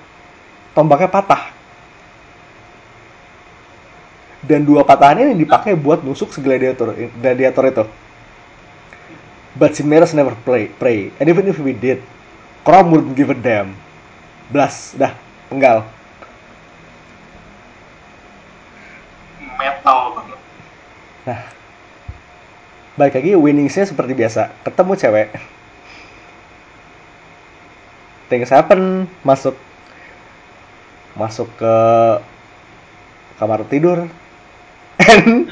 [0.75, 1.51] tombaknya patah.
[4.41, 7.85] Dan dua patahan ini dipakai buat nusuk si gladiator, gladiator itu.
[9.55, 11.13] But si Meres never play, pray.
[11.21, 12.01] And even if we did,
[12.65, 13.77] Krom wouldn't give a damn.
[14.49, 15.13] Blas, dah,
[15.53, 15.85] penggal.
[19.61, 20.39] Metal banget.
[21.29, 21.41] Nah,
[22.99, 24.51] balik lagi winningsnya seperti biasa.
[24.67, 25.29] Ketemu cewek.
[28.31, 29.59] Things happen, masuk
[31.19, 31.75] masuk ke
[33.39, 34.07] kamar tidur.
[35.11, 35.51] And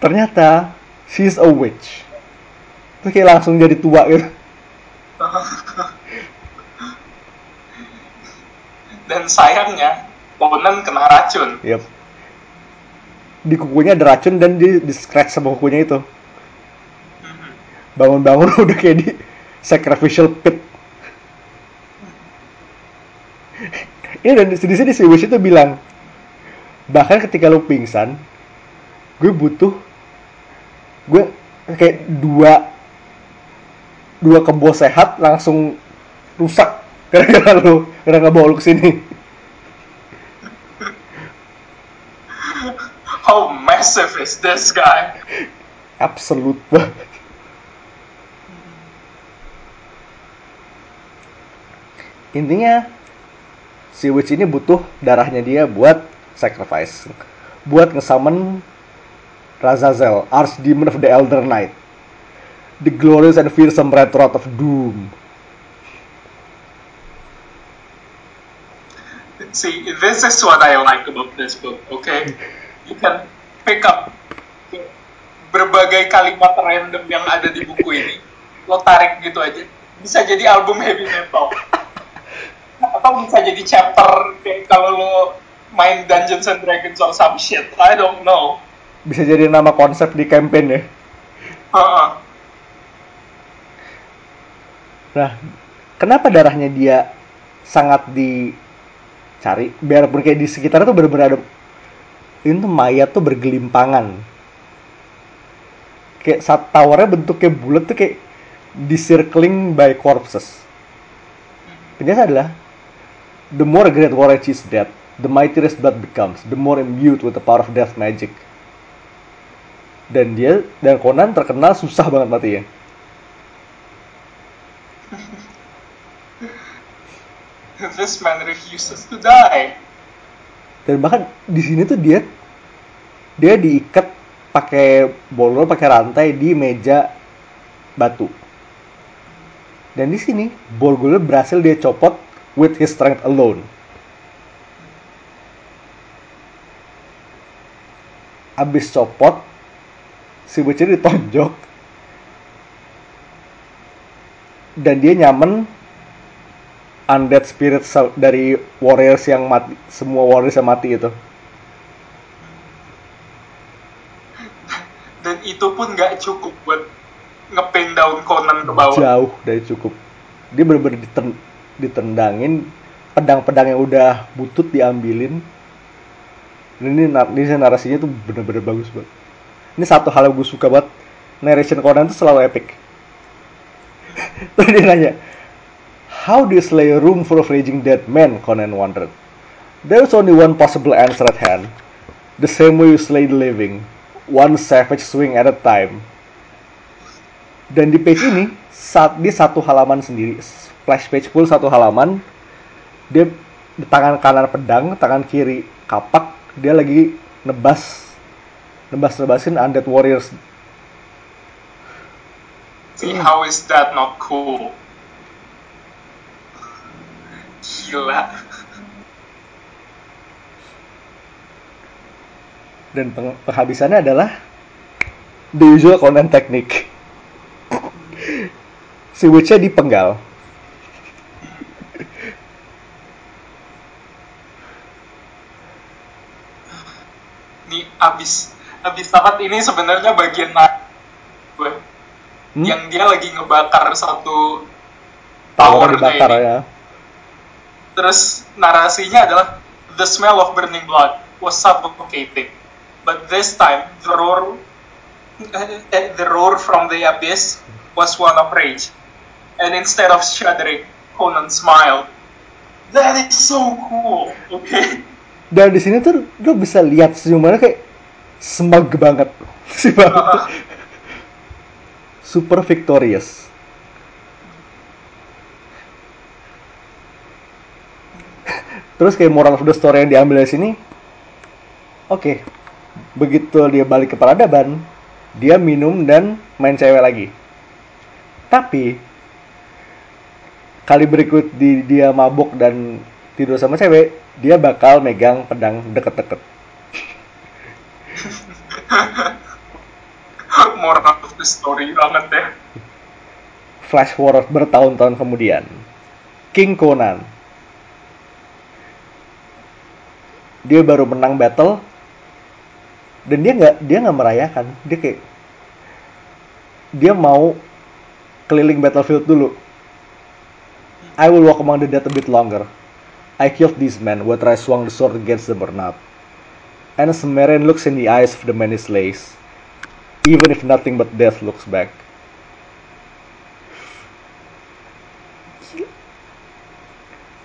[0.00, 0.72] ternyata
[1.08, 2.04] she's a witch.
[3.02, 4.26] Terus kayak langsung jadi tua gitu.
[9.06, 11.62] Dan sayangnya, Conan kena racun.
[11.62, 11.95] Yep.
[13.46, 15.98] Di kukunya ada racun dan di, di scratch sama kukunya itu.
[17.94, 19.08] Bangun-bangun udah kayak di
[19.62, 20.58] sacrificial pit.
[24.26, 25.78] Ini dan di sini si Wish itu bilang,
[26.90, 28.18] bahkan ketika lu pingsan,
[29.22, 29.70] gue butuh,
[31.06, 31.30] gue
[31.70, 32.66] kayak dua
[34.18, 35.76] dua kebo sehat langsung
[36.40, 36.82] rusak
[37.12, 38.90] gara-gara lu gara-gara bawa lu ke sini.
[43.26, 45.18] How massive is this guy?
[45.98, 47.08] absolut banget.
[52.36, 52.84] Intinya
[53.96, 56.04] si witch ini butuh darahnya dia buat
[56.36, 57.08] sacrifice,
[57.64, 58.60] buat ngesummon
[59.56, 61.72] Razazel, Archdemon of the Elder Knight,
[62.84, 65.08] the glorious and fearsome Red Rod of Doom.
[69.56, 72.36] See, this is what I like about this book, okay?
[72.86, 73.26] You can
[73.66, 74.14] pick up
[75.50, 78.16] berbagai kalimat random yang ada di buku ini,
[78.68, 79.64] lo tarik gitu aja,
[80.04, 81.48] bisa jadi album heavy metal.
[82.76, 85.12] Atau bisa jadi chapter kayak kalau lo
[85.72, 88.60] main Dungeons and Dragons or some shit, I don't know.
[89.08, 90.80] Bisa jadi nama konsep di campaign ya.
[91.72, 92.08] Heeh.
[95.16, 95.30] Nah,
[95.96, 97.08] kenapa darahnya dia
[97.64, 99.72] sangat dicari?
[99.80, 101.38] Biarpun kayak di sekitar tuh bener-bener ada
[102.46, 104.14] ini tuh mayat tuh bergelimpangan.
[106.22, 108.22] Kayak saat towernya bentuknya bulat tuh kayak
[108.74, 110.62] di circling by corpses.
[111.98, 112.48] Penjelasan adalah
[113.50, 114.86] the more a great warrior is dead,
[115.18, 118.30] the mightier his blood becomes, the more imbued with the power of death magic.
[120.06, 122.62] Dan dia dan Conan terkenal susah banget matinya.
[127.98, 129.76] This man refuses to die.
[130.86, 132.22] dan bahkan di sini tuh dia
[133.36, 134.08] dia diikat
[134.52, 137.12] pakai bolol pakai rantai di meja
[137.92, 138.28] batu.
[139.96, 142.16] Dan di sini Borgul berhasil dia copot
[142.56, 143.64] with his strength alone.
[148.56, 149.40] Abis copot
[150.48, 151.52] si Witcher ditonjok.
[154.76, 155.64] Dan dia nyamen
[157.08, 157.84] undead spirit
[158.16, 161.08] dari warriors yang mati semua warriors yang mati itu
[165.26, 166.86] Dan itu pun nggak cukup buat
[167.50, 168.94] ngepin daun Conan ke bawah.
[168.94, 169.94] jauh dari cukup
[170.54, 171.38] dia bener-bener diten-
[171.78, 172.66] ditendangin
[173.14, 175.42] pedang-pedang yang udah butut diambilin
[176.82, 179.10] ini, ini narasinya tuh bener-bener bagus banget
[179.78, 180.90] ini satu hal yang gue suka banget
[181.42, 182.74] narration Conan tuh selalu epic
[184.54, 185.12] terus dia nanya
[186.26, 188.42] How do you slay a room full of raging dead men?
[188.42, 189.06] Conan wondered.
[189.86, 191.70] There's only one possible answer at hand.
[192.42, 193.86] The same way you slay the living.
[194.26, 196.02] One savage swing at a time.
[197.70, 202.22] Dan di page ini, saat di satu halaman sendiri, splash page full satu halaman,
[203.10, 203.30] dia
[203.74, 207.14] di tangan kanan pedang, tangan kiri kapak, dia lagi
[207.46, 208.10] nebas,
[208.90, 210.30] nebas-nebasin undead warriors.
[212.96, 214.72] See, how is that not cool?
[217.60, 218.45] Gila.
[222.96, 224.40] Dan peng- penghabisannya adalah
[225.52, 226.88] the usual Conan technique.
[229.12, 230.16] si Witch-nya dipenggal.
[237.66, 238.54] Nih abis
[238.86, 240.54] abis tamat ini sebenarnya bagian
[241.56, 241.72] gue
[242.56, 242.64] Hmm?
[242.64, 244.64] yang dia lagi ngebakar satu
[245.56, 246.44] Tower dibakar ini.
[246.44, 246.56] ya.
[247.92, 249.46] Terus narasinya adalah
[249.96, 252.48] the smell of burning blood was suffocating,
[253.06, 254.58] but this time the roar,
[255.94, 257.62] eh, the roar from the abyss
[257.94, 258.90] was one of rage,
[259.62, 260.82] and instead of shuddering,
[261.14, 262.10] Conan smiled.
[262.90, 264.34] That is so cool.
[264.50, 265.02] Okay.
[265.46, 267.78] Dan di sini tuh lo bisa lihat senyumannya kayak
[268.42, 269.30] smug banget.
[269.66, 270.62] Si banget.
[272.22, 273.50] Super victorious.
[278.98, 280.70] Terus kayak moral of the story yang diambil dari sini,
[282.06, 282.46] oke,
[283.16, 284.80] begitu dia balik ke peradaban,
[285.36, 287.26] dia minum dan main cewek lagi.
[288.48, 288.96] Tapi
[290.86, 293.02] kali berikut di, dia mabuk dan
[293.34, 296.40] tidur sama cewek, dia bakal megang pedang deket-deket.
[300.80, 302.44] Moral of the story banget ya.
[303.86, 305.62] Flash forward bertahun-tahun kemudian,
[306.50, 307.22] King Conan,
[310.66, 311.78] dia baru menang battle
[313.26, 315.20] dan dia nggak dia nggak merayakan, dia kayak
[316.94, 317.58] dia mau
[318.46, 319.52] keliling battlefield dulu.
[321.18, 322.68] I will walk among the dead a bit longer.
[323.36, 325.96] I killed these men, whether I swung the sword against them or not.
[326.96, 329.36] And Sumerian looks in the eyes of the man he slays,
[330.24, 331.92] even if nothing but death looks back.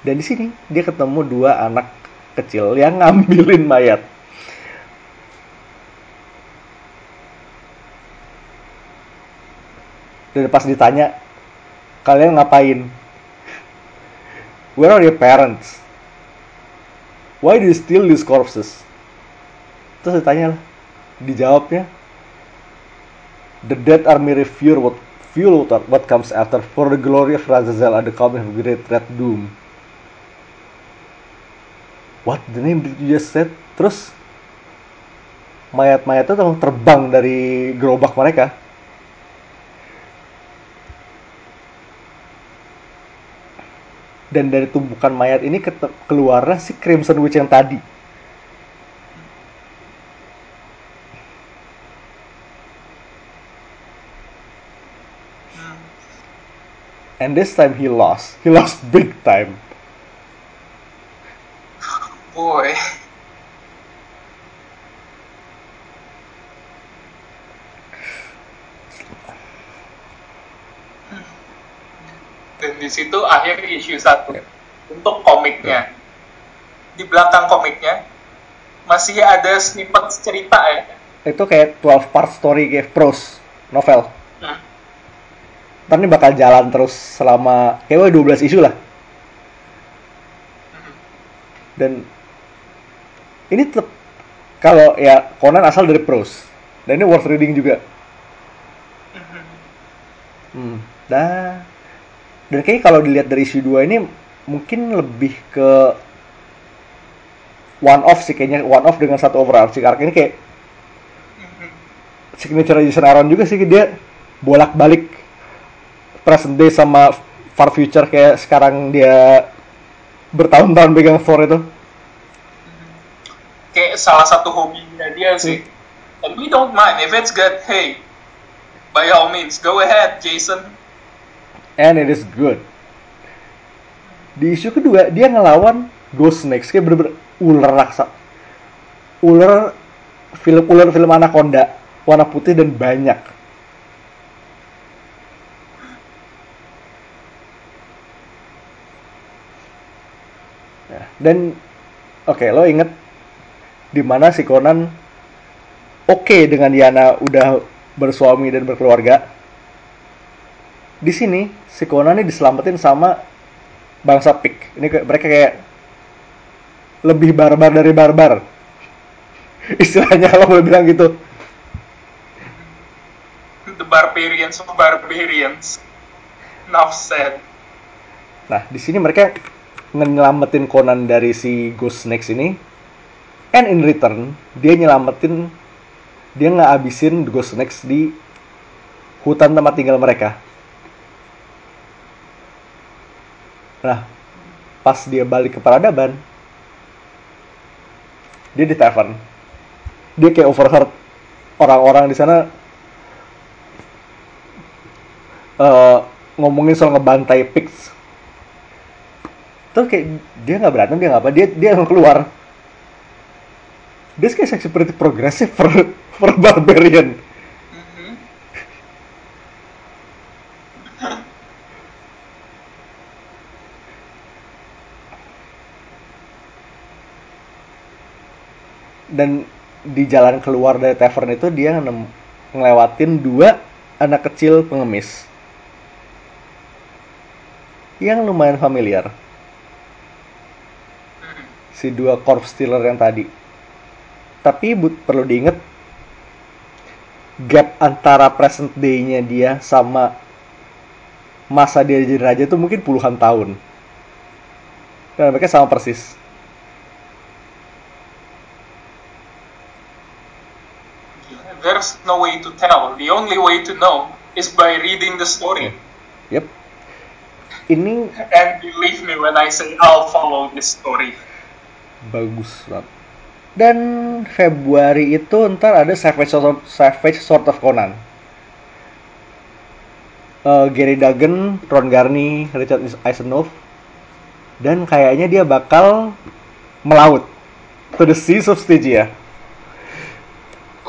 [0.02, 1.92] Dan di sini dia ketemu dua anak
[2.40, 4.02] kecil yang ngambilin mayat.
[10.32, 11.20] Dan pas ditanya,
[12.08, 12.88] kalian ngapain?
[14.80, 15.84] Where are your parents?
[17.44, 18.80] Why do you steal these corpses?
[20.06, 20.60] Terus ditanya lah,
[21.20, 21.84] dijawabnya,
[23.62, 24.98] The dead army revere what
[25.38, 29.06] fuel what, comes after for the glory of Razazel and the coming of great red
[29.18, 29.54] doom.
[32.26, 33.54] What the name did you just said?
[33.78, 34.10] Terus
[35.74, 38.54] mayat-mayatnya terbang dari gerobak mereka.
[44.32, 47.76] Dan dari tumbukan mayat ini kete- keluarlah si Crimson Witch yang tadi.
[57.22, 58.40] And this time he lost.
[58.42, 59.60] He lost big time.
[62.34, 62.74] Boy.
[72.92, 74.36] Situ akhir issue satu
[74.92, 75.96] untuk komiknya.
[77.00, 78.04] Di belakang komiknya
[78.86, 80.84] masih ada snippet cerita ya.
[81.24, 83.40] Itu kayak 12 part story kayak prose
[83.72, 84.12] novel.
[84.44, 84.60] Hmm.
[85.88, 88.76] Ntar ini bakal jalan terus selama kayak 12 isu lah.
[91.80, 92.04] Dan
[93.52, 93.88] ini tetap
[94.62, 96.46] kalau ya Conan asal dari prose
[96.86, 97.82] dan ini worth reading juga
[100.54, 100.78] hmm
[101.10, 101.66] dah
[102.52, 104.04] dan kayaknya kalau dilihat dari issue 2 ini
[104.46, 105.72] mungkin lebih ke
[107.80, 110.36] one off sih kayaknya one off dengan satu overarching arc ini kayak
[112.36, 113.96] signature Jason Aaron juga sih dia
[114.42, 115.08] bolak-balik
[116.26, 117.14] present day sama
[117.54, 119.46] far future kayak sekarang dia
[120.34, 121.60] bertahun-tahun pegang Thor itu.
[123.72, 125.64] Kayak salah satu hobinya dia sih.
[126.26, 127.62] And we don't mind if it's good.
[127.66, 128.02] Hey,
[128.94, 130.66] by all means, go ahead, Jason.
[131.82, 132.62] And it is good.
[134.38, 138.06] Di isu kedua dia ngelawan Ghost Snakes kayak bener-bener ular raksa.
[139.26, 139.74] Ular
[140.46, 141.74] film ular film Anaconda
[142.06, 143.18] warna putih dan banyak.
[150.92, 151.58] Ya, dan
[152.30, 152.94] oke okay, lo inget
[153.90, 154.86] di mana si Conan
[156.06, 157.58] oke okay dengan Yana udah
[157.98, 159.41] bersuami dan berkeluarga.
[161.02, 163.18] Di sini si Conan ini diselamatin sama
[164.06, 164.78] bangsa Pik.
[164.78, 165.54] Ini kayak, mereka kayak
[167.02, 168.34] lebih barbar dari barbar.
[169.84, 171.18] Istilahnya kalau boleh bilang gitu.
[173.66, 175.82] The barbarians of barbarians.
[176.70, 177.42] Enough said.
[178.46, 179.34] Nah, di sini mereka
[179.98, 182.54] nyelamatin Conan dari si Ghost Snakes ini.
[183.52, 185.52] And in return, dia nyelamatin
[186.38, 188.14] dia nggak abisin Ghost Snakes di
[189.28, 190.40] hutan tempat tinggal mereka.
[193.82, 194.06] Nah,
[194.86, 196.14] pas dia balik ke peradaban,
[198.54, 199.18] dia di tavern.
[200.18, 200.90] Dia kayak overheard
[201.58, 202.46] orang-orang di sana
[205.58, 206.06] uh,
[206.38, 207.90] ngomongin soal ngebantai pigs.
[209.72, 210.06] Terus kayak
[210.44, 212.28] dia nggak berantem dia nggak apa dia dia keluar.
[214.20, 215.72] Dia kayak seperti progresif for
[216.20, 217.16] for barbarian.
[229.22, 229.46] Dan
[229.86, 231.78] di jalan keluar dari tavern itu dia
[232.58, 233.62] ngelewatin dua
[234.02, 235.30] anak kecil pengemis.
[238.02, 239.14] Yang lumayan familiar.
[241.78, 243.30] Si dua corpse stealer yang tadi.
[244.42, 245.54] Tapi bu- perlu diingat
[247.46, 250.18] gap antara present day-nya dia sama
[251.46, 253.54] masa dia jadi raja itu mungkin puluhan tahun.
[255.14, 256.18] Dan mereka sama persis
[261.82, 262.94] There's no way to tell.
[262.94, 265.74] The only way to know is by reading the story.
[266.30, 266.46] yep
[267.66, 271.18] ini And believe me when I say I'll follow this story.
[272.14, 272.86] bagus banget.
[273.58, 273.78] Dan
[274.30, 277.98] Februari itu ntar ada Savage Sort of, Savage Sort of Conan.
[280.46, 283.50] Eh, Gary Duggan, Ron Garney, Richard Eisenhower,
[284.62, 286.14] dan kayaknya dia bakal
[286.86, 287.26] melaut
[287.98, 289.10] to the seas of Stygia.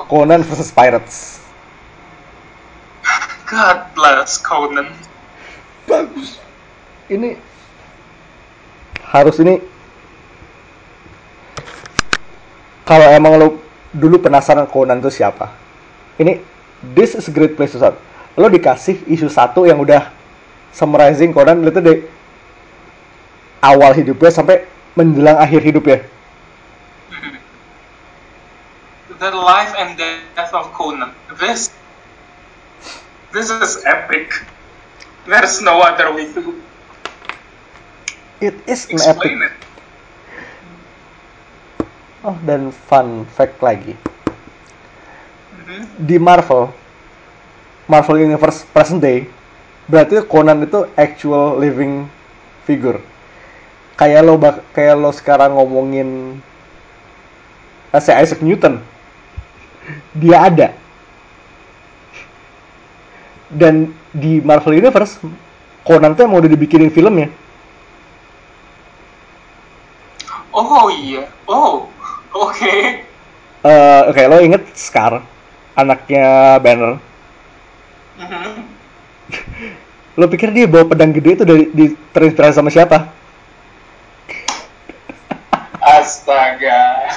[0.08, 1.42] Conan versus Pirates.
[3.46, 4.88] God bless Conan.
[5.84, 6.40] Bagus.
[7.12, 7.36] Ini
[9.12, 9.60] harus ini
[12.88, 13.48] kalau emang lo
[13.92, 15.52] dulu penasaran Conan itu siapa
[16.16, 16.40] ini
[16.96, 18.00] this is a great place to start
[18.40, 20.08] lo dikasih isu satu yang udah
[20.72, 22.00] summarizing Conan itu dari
[23.60, 24.64] awal hidupnya sampai
[24.96, 26.08] menjelang akhir hidupnya
[29.22, 31.14] The life and death of Conan.
[31.38, 31.70] This,
[33.30, 34.34] this is epic.
[35.30, 36.42] There's no other way to
[38.42, 39.54] it is an epic explain it.
[42.26, 43.94] oh dan fun fact lagi
[45.62, 45.86] Mhm.
[46.02, 46.74] di Marvel
[47.86, 49.30] Marvel Universe present day
[49.86, 52.10] berarti Conan itu actual living
[52.66, 52.98] figure
[53.94, 56.42] kayak lo bak kayak lo sekarang ngomongin
[57.94, 58.82] eh, si Isaac Newton
[60.16, 60.68] dia ada
[63.52, 65.20] dan di Marvel Universe
[65.84, 67.28] Conan tuh mau udah dibikinin filmnya
[70.52, 71.24] Oh iya.
[71.48, 71.88] Oh,
[72.36, 72.74] oke.
[73.62, 75.22] Eh, oke lo inget Scar
[75.72, 76.98] anaknya Banner
[78.12, 78.68] Mhm.
[80.20, 83.09] lo pikir dia bawa pedang gede itu dari di terinspirasi sama siapa
[85.80, 87.09] Astaga.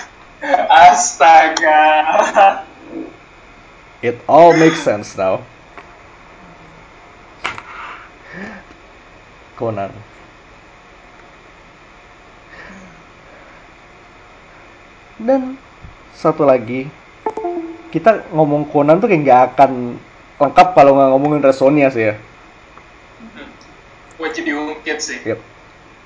[0.76, 1.80] Astaga.
[4.04, 5.40] It all makes sense now.
[9.56, 9.96] Conan.
[15.16, 15.56] Dan
[16.12, 16.92] satu lagi,
[17.96, 19.96] kita ngomong Conan tuh kayak nggak akan
[20.36, 22.20] lengkap kalau nggak ngomongin Red Sonja sih ya.
[23.32, 23.48] Hmm.
[24.20, 25.24] Gue jadi ungkit sih.
[25.24, 25.40] Yep.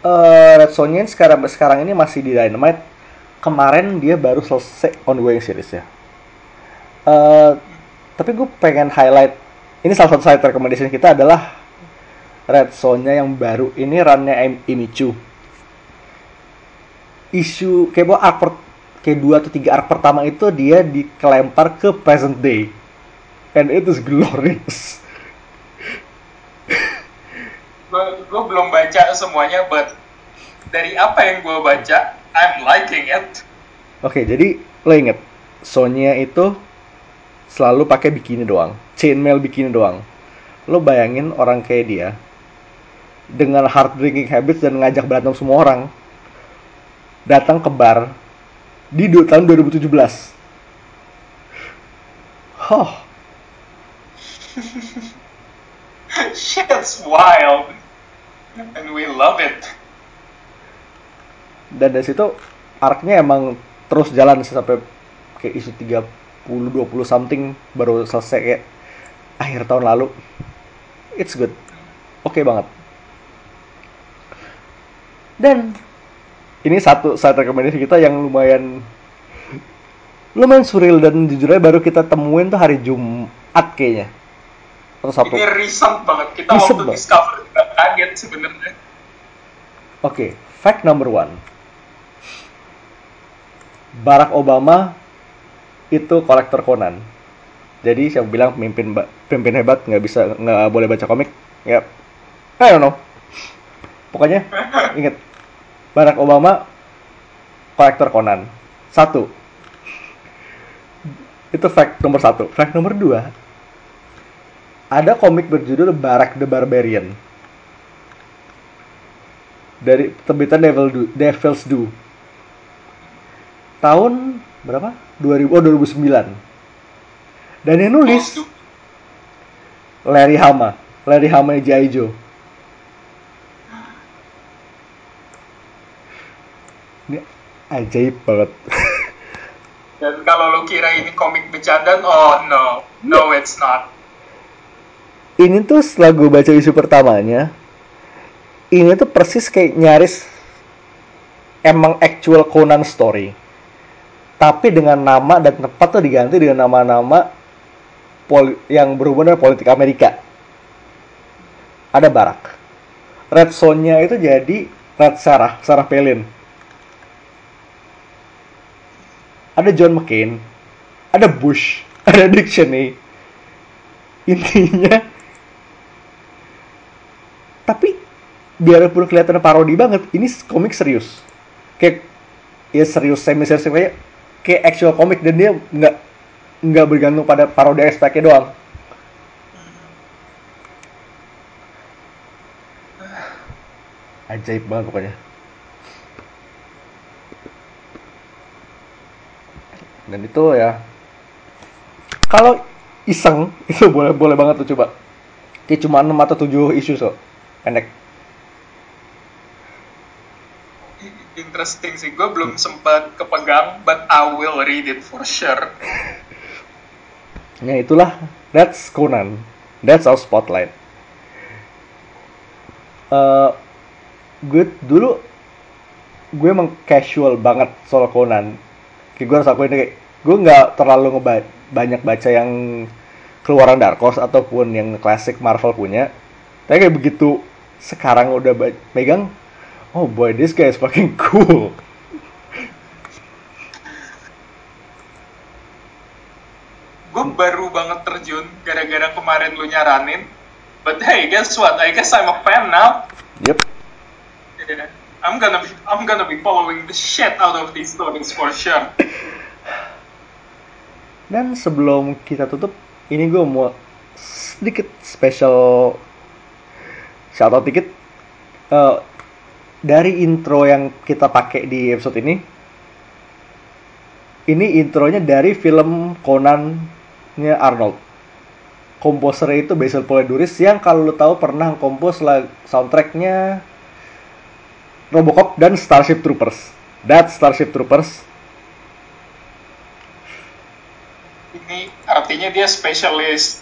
[0.05, 2.98] Uh, Red Sonja sekarang sekarang ini masih di Dynamite.
[3.39, 5.83] Kemarin dia baru selesai ongoing series ya.
[7.07, 7.55] Uh,
[8.19, 9.31] tapi gue pengen highlight
[9.79, 11.55] ini salah satu side recommendation kita adalah
[12.49, 14.35] Red Sonja yang baru ini runnya
[14.67, 15.15] Imichu.
[17.29, 18.49] Isu kayak bahwa arc per,
[19.05, 22.73] kayak dua atau tiga arc pertama itu dia dikelempar ke present day,
[23.53, 24.97] and it is glorious.
[28.29, 29.98] gue belum baca semuanya, but
[30.69, 31.97] dari apa yang gue baca,
[32.33, 33.41] I'm liking it.
[34.05, 35.19] Oke, okay, jadi lo inget,
[35.65, 36.55] Sonya itu
[37.51, 39.99] selalu pakai bikini doang, chainmail bikini doang.
[40.69, 42.09] Lo bayangin orang kayak dia
[43.29, 45.81] dengan hard drinking habits dan ngajak berantem semua orang
[47.29, 48.09] datang ke bar
[48.89, 49.85] di tahun 2017.
[52.69, 52.89] Oh.
[56.33, 57.69] Shit's wild.
[58.57, 59.69] And we love it.
[61.69, 62.33] Dan dari situ
[62.81, 63.53] arc-nya emang
[63.89, 64.81] terus jalan sampai
[65.41, 66.05] kayak isu 30
[66.49, 68.61] 20 something baru selesai kayak
[69.37, 70.07] akhir tahun lalu.
[71.15, 71.53] It's good.
[72.25, 72.65] Oke okay banget.
[75.39, 75.71] Dan
[76.67, 78.83] ini satu satu rekomendasi kita yang lumayan
[80.35, 84.11] lumayan surreal dan jujur aja baru kita temuin tuh hari Jumat kayaknya.
[84.99, 85.35] Atau Sabtu.
[85.39, 86.27] Ini recent banget.
[86.35, 86.95] Kita recent waktu banget.
[86.99, 88.71] discover juga kaget sebenarnya.
[89.99, 90.29] Oke, okay,
[90.59, 91.31] fact number one.
[93.99, 94.95] Barack Obama
[95.89, 97.01] itu kolektor Conan.
[97.79, 98.91] Jadi siapa bilang pemimpin
[99.27, 101.29] pemimpin hebat nggak bisa nggak boleh baca komik?
[101.63, 101.83] Ya, yep.
[102.59, 102.93] I don't know.
[104.11, 104.43] Pokoknya
[104.99, 105.15] inget
[105.95, 106.67] Barack Obama
[107.79, 108.47] kolektor Conan.
[108.91, 109.31] Satu.
[111.49, 112.51] Itu fact nomor satu.
[112.51, 113.31] Fact nomor dua.
[114.89, 117.13] Ada komik berjudul Barack the Barbarian.
[119.79, 121.87] Dari terbitan Devil Do, Devil's Do.
[123.79, 124.91] Tahun berapa?
[125.23, 127.67] 2000 oh 2009.
[127.67, 128.39] Dan yang nulis
[130.07, 130.75] Larry Hama.
[131.03, 131.87] Larry Hama J.I.
[131.91, 132.11] Joe
[137.09, 137.19] ini
[137.73, 138.49] ajaib banget
[140.01, 143.89] dan kalau lo kira ini komik bercanda oh no no it's not
[145.41, 147.49] ini tuh setelah gue baca isu pertamanya
[148.69, 150.29] ini tuh persis kayak nyaris
[151.65, 153.33] emang actual Conan story
[154.39, 157.27] tapi dengan nama dan tempat tuh diganti dengan nama-nama
[158.71, 160.15] yang berhubungan dengan politik Amerika.
[161.91, 162.55] Ada Barak
[163.29, 164.57] Red itu jadi
[164.97, 166.25] Red Sarah Sarah Palin.
[169.53, 170.39] Ada John McCain,
[171.11, 172.95] ada Bush, ada Dick Cheney.
[174.23, 175.03] Intinya,
[177.65, 177.97] tapi
[178.61, 181.19] biarpun kelihatan parodi banget, ini komik serius.
[181.75, 182.05] Kayak
[182.71, 183.97] ya serius semi serius kayak
[184.49, 185.93] kayak actual komik dan dia nggak
[186.65, 188.45] nggak bergantung pada parodi aspeknya doang.
[194.29, 195.13] Ajaib banget pokoknya.
[200.09, 200.81] dan itu ya
[202.27, 202.57] kalau
[203.05, 204.91] iseng itu boleh boleh banget tuh coba
[205.69, 207.09] kayak cuma 6 atau 7 isu so
[207.61, 207.93] pendek
[211.39, 212.11] interesting sih.
[212.11, 215.71] Gue belum sempat kepegang but I will read it for sure.
[217.63, 218.19] Ya itulah.
[218.51, 219.39] That's Conan.
[219.79, 220.73] That's our spotlight.
[223.09, 223.55] Uh,
[224.45, 225.17] gue dulu
[226.29, 228.53] gue emang casual banget soal Conan.
[229.17, 231.35] Kayak gue harus akuin kayak gue nggak terlalu ngeba
[231.69, 232.49] banyak baca yang
[233.45, 236.13] keluaran Dark Horse ataupun yang klasik Marvel punya.
[236.69, 237.41] Tapi kayak begitu
[237.81, 238.53] sekarang udah
[238.93, 239.31] megang
[239.93, 241.73] oh boy this guy is fucking cool.
[247.09, 250.23] Gue baru banget terjun gara-gara kemarin lu nyaranin.
[250.85, 251.75] But hey guess what?
[251.81, 253.09] I guess I'm a fan now.
[253.43, 253.59] Yep.
[254.69, 254.87] Yeah.
[255.19, 258.87] I'm gonna be I'm gonna be following the shit out of these stories for sure.
[261.29, 262.73] Dan sebelum kita tutup,
[263.11, 263.75] ini gue mau
[264.15, 265.93] sedikit special
[267.35, 267.91] shout out dikit.
[268.71, 269.03] Uh,
[269.79, 272.35] dari intro yang kita pakai di episode ini.
[274.49, 277.95] Ini intronya dari film Conan-nya Arnold.
[278.99, 282.19] Komposernya itu Basil Poledouris yang kalau lo tahu pernah kompos
[282.67, 283.63] soundtracknya
[285.13, 286.57] Robocop dan Starship Troopers.
[287.07, 288.27] That Starship Troopers
[291.55, 293.61] Ini artinya dia spesialis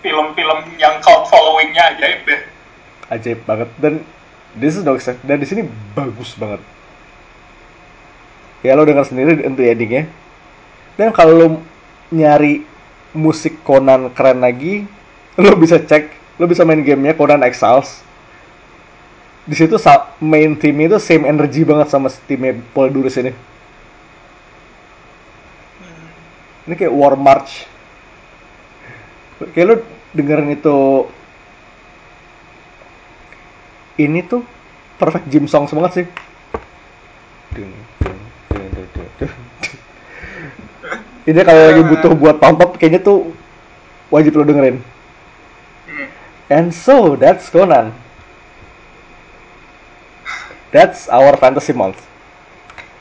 [0.00, 2.40] film-film yang cult followingnya ajaib deh.
[3.06, 3.94] ajaib banget dan
[4.58, 5.24] this is no exception.
[5.28, 5.64] dan di sini
[5.94, 6.60] bagus banget.
[8.64, 10.08] Ya lo dengar sendiri untuk endingnya.
[10.96, 11.46] Dan kalau lo
[12.10, 12.64] nyari
[13.12, 14.84] musik Conan keren lagi
[15.36, 18.02] lo bisa cek lo bisa main gamenya Conan Exiles.
[19.46, 19.78] Di situ
[20.18, 23.30] main theme itu same energy banget sama timnya Polydorus ini
[26.66, 27.64] ini kayak War March.
[29.54, 29.74] Kayak lo
[30.12, 31.06] dengerin itu
[33.96, 34.44] ini tuh
[35.00, 36.06] perfect gym songs banget sih.
[41.26, 43.34] Ini kalau lagi butuh buat pump up kayaknya tuh
[44.12, 44.78] wajib lo dengerin.
[46.46, 47.90] And so that's Conan
[50.76, 51.96] that's our fantasy month.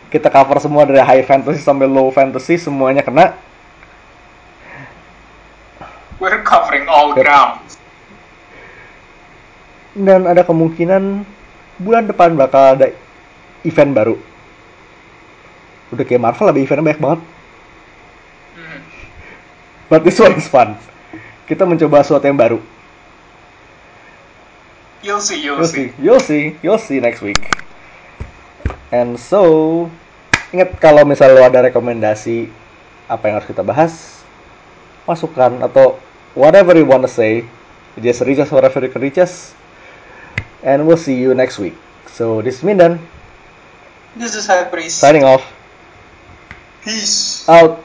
[0.08, 3.36] Kita cover semua dari high fantasy sampai low fantasy semuanya kena.
[6.16, 7.65] We're covering all ground.
[9.96, 11.24] Dan ada kemungkinan
[11.80, 12.92] bulan depan bakal ada
[13.64, 14.16] event baru.
[15.96, 17.22] Udah kayak Marvel ada eventnya banyak banget.
[19.88, 20.76] But this one is fun.
[21.46, 22.60] Kita mencoba sesuatu yang baru.
[25.06, 25.94] You'll see, you'll, you'll see.
[25.94, 27.38] see you'll see you'll see next week.
[28.90, 29.86] And so
[30.50, 32.50] ingat kalau misalnya lo ada rekomendasi
[33.06, 34.26] apa yang harus kita bahas
[35.06, 36.02] masukkan atau
[36.34, 37.46] whatever you wanna say
[38.02, 39.54] just reach us wherever you can reach us
[40.66, 41.78] and we'll see you next week
[42.10, 42.98] so this is Mindan
[44.18, 44.98] This is High Priest.
[44.98, 45.46] signing off
[46.84, 47.48] Peace.
[47.48, 47.85] out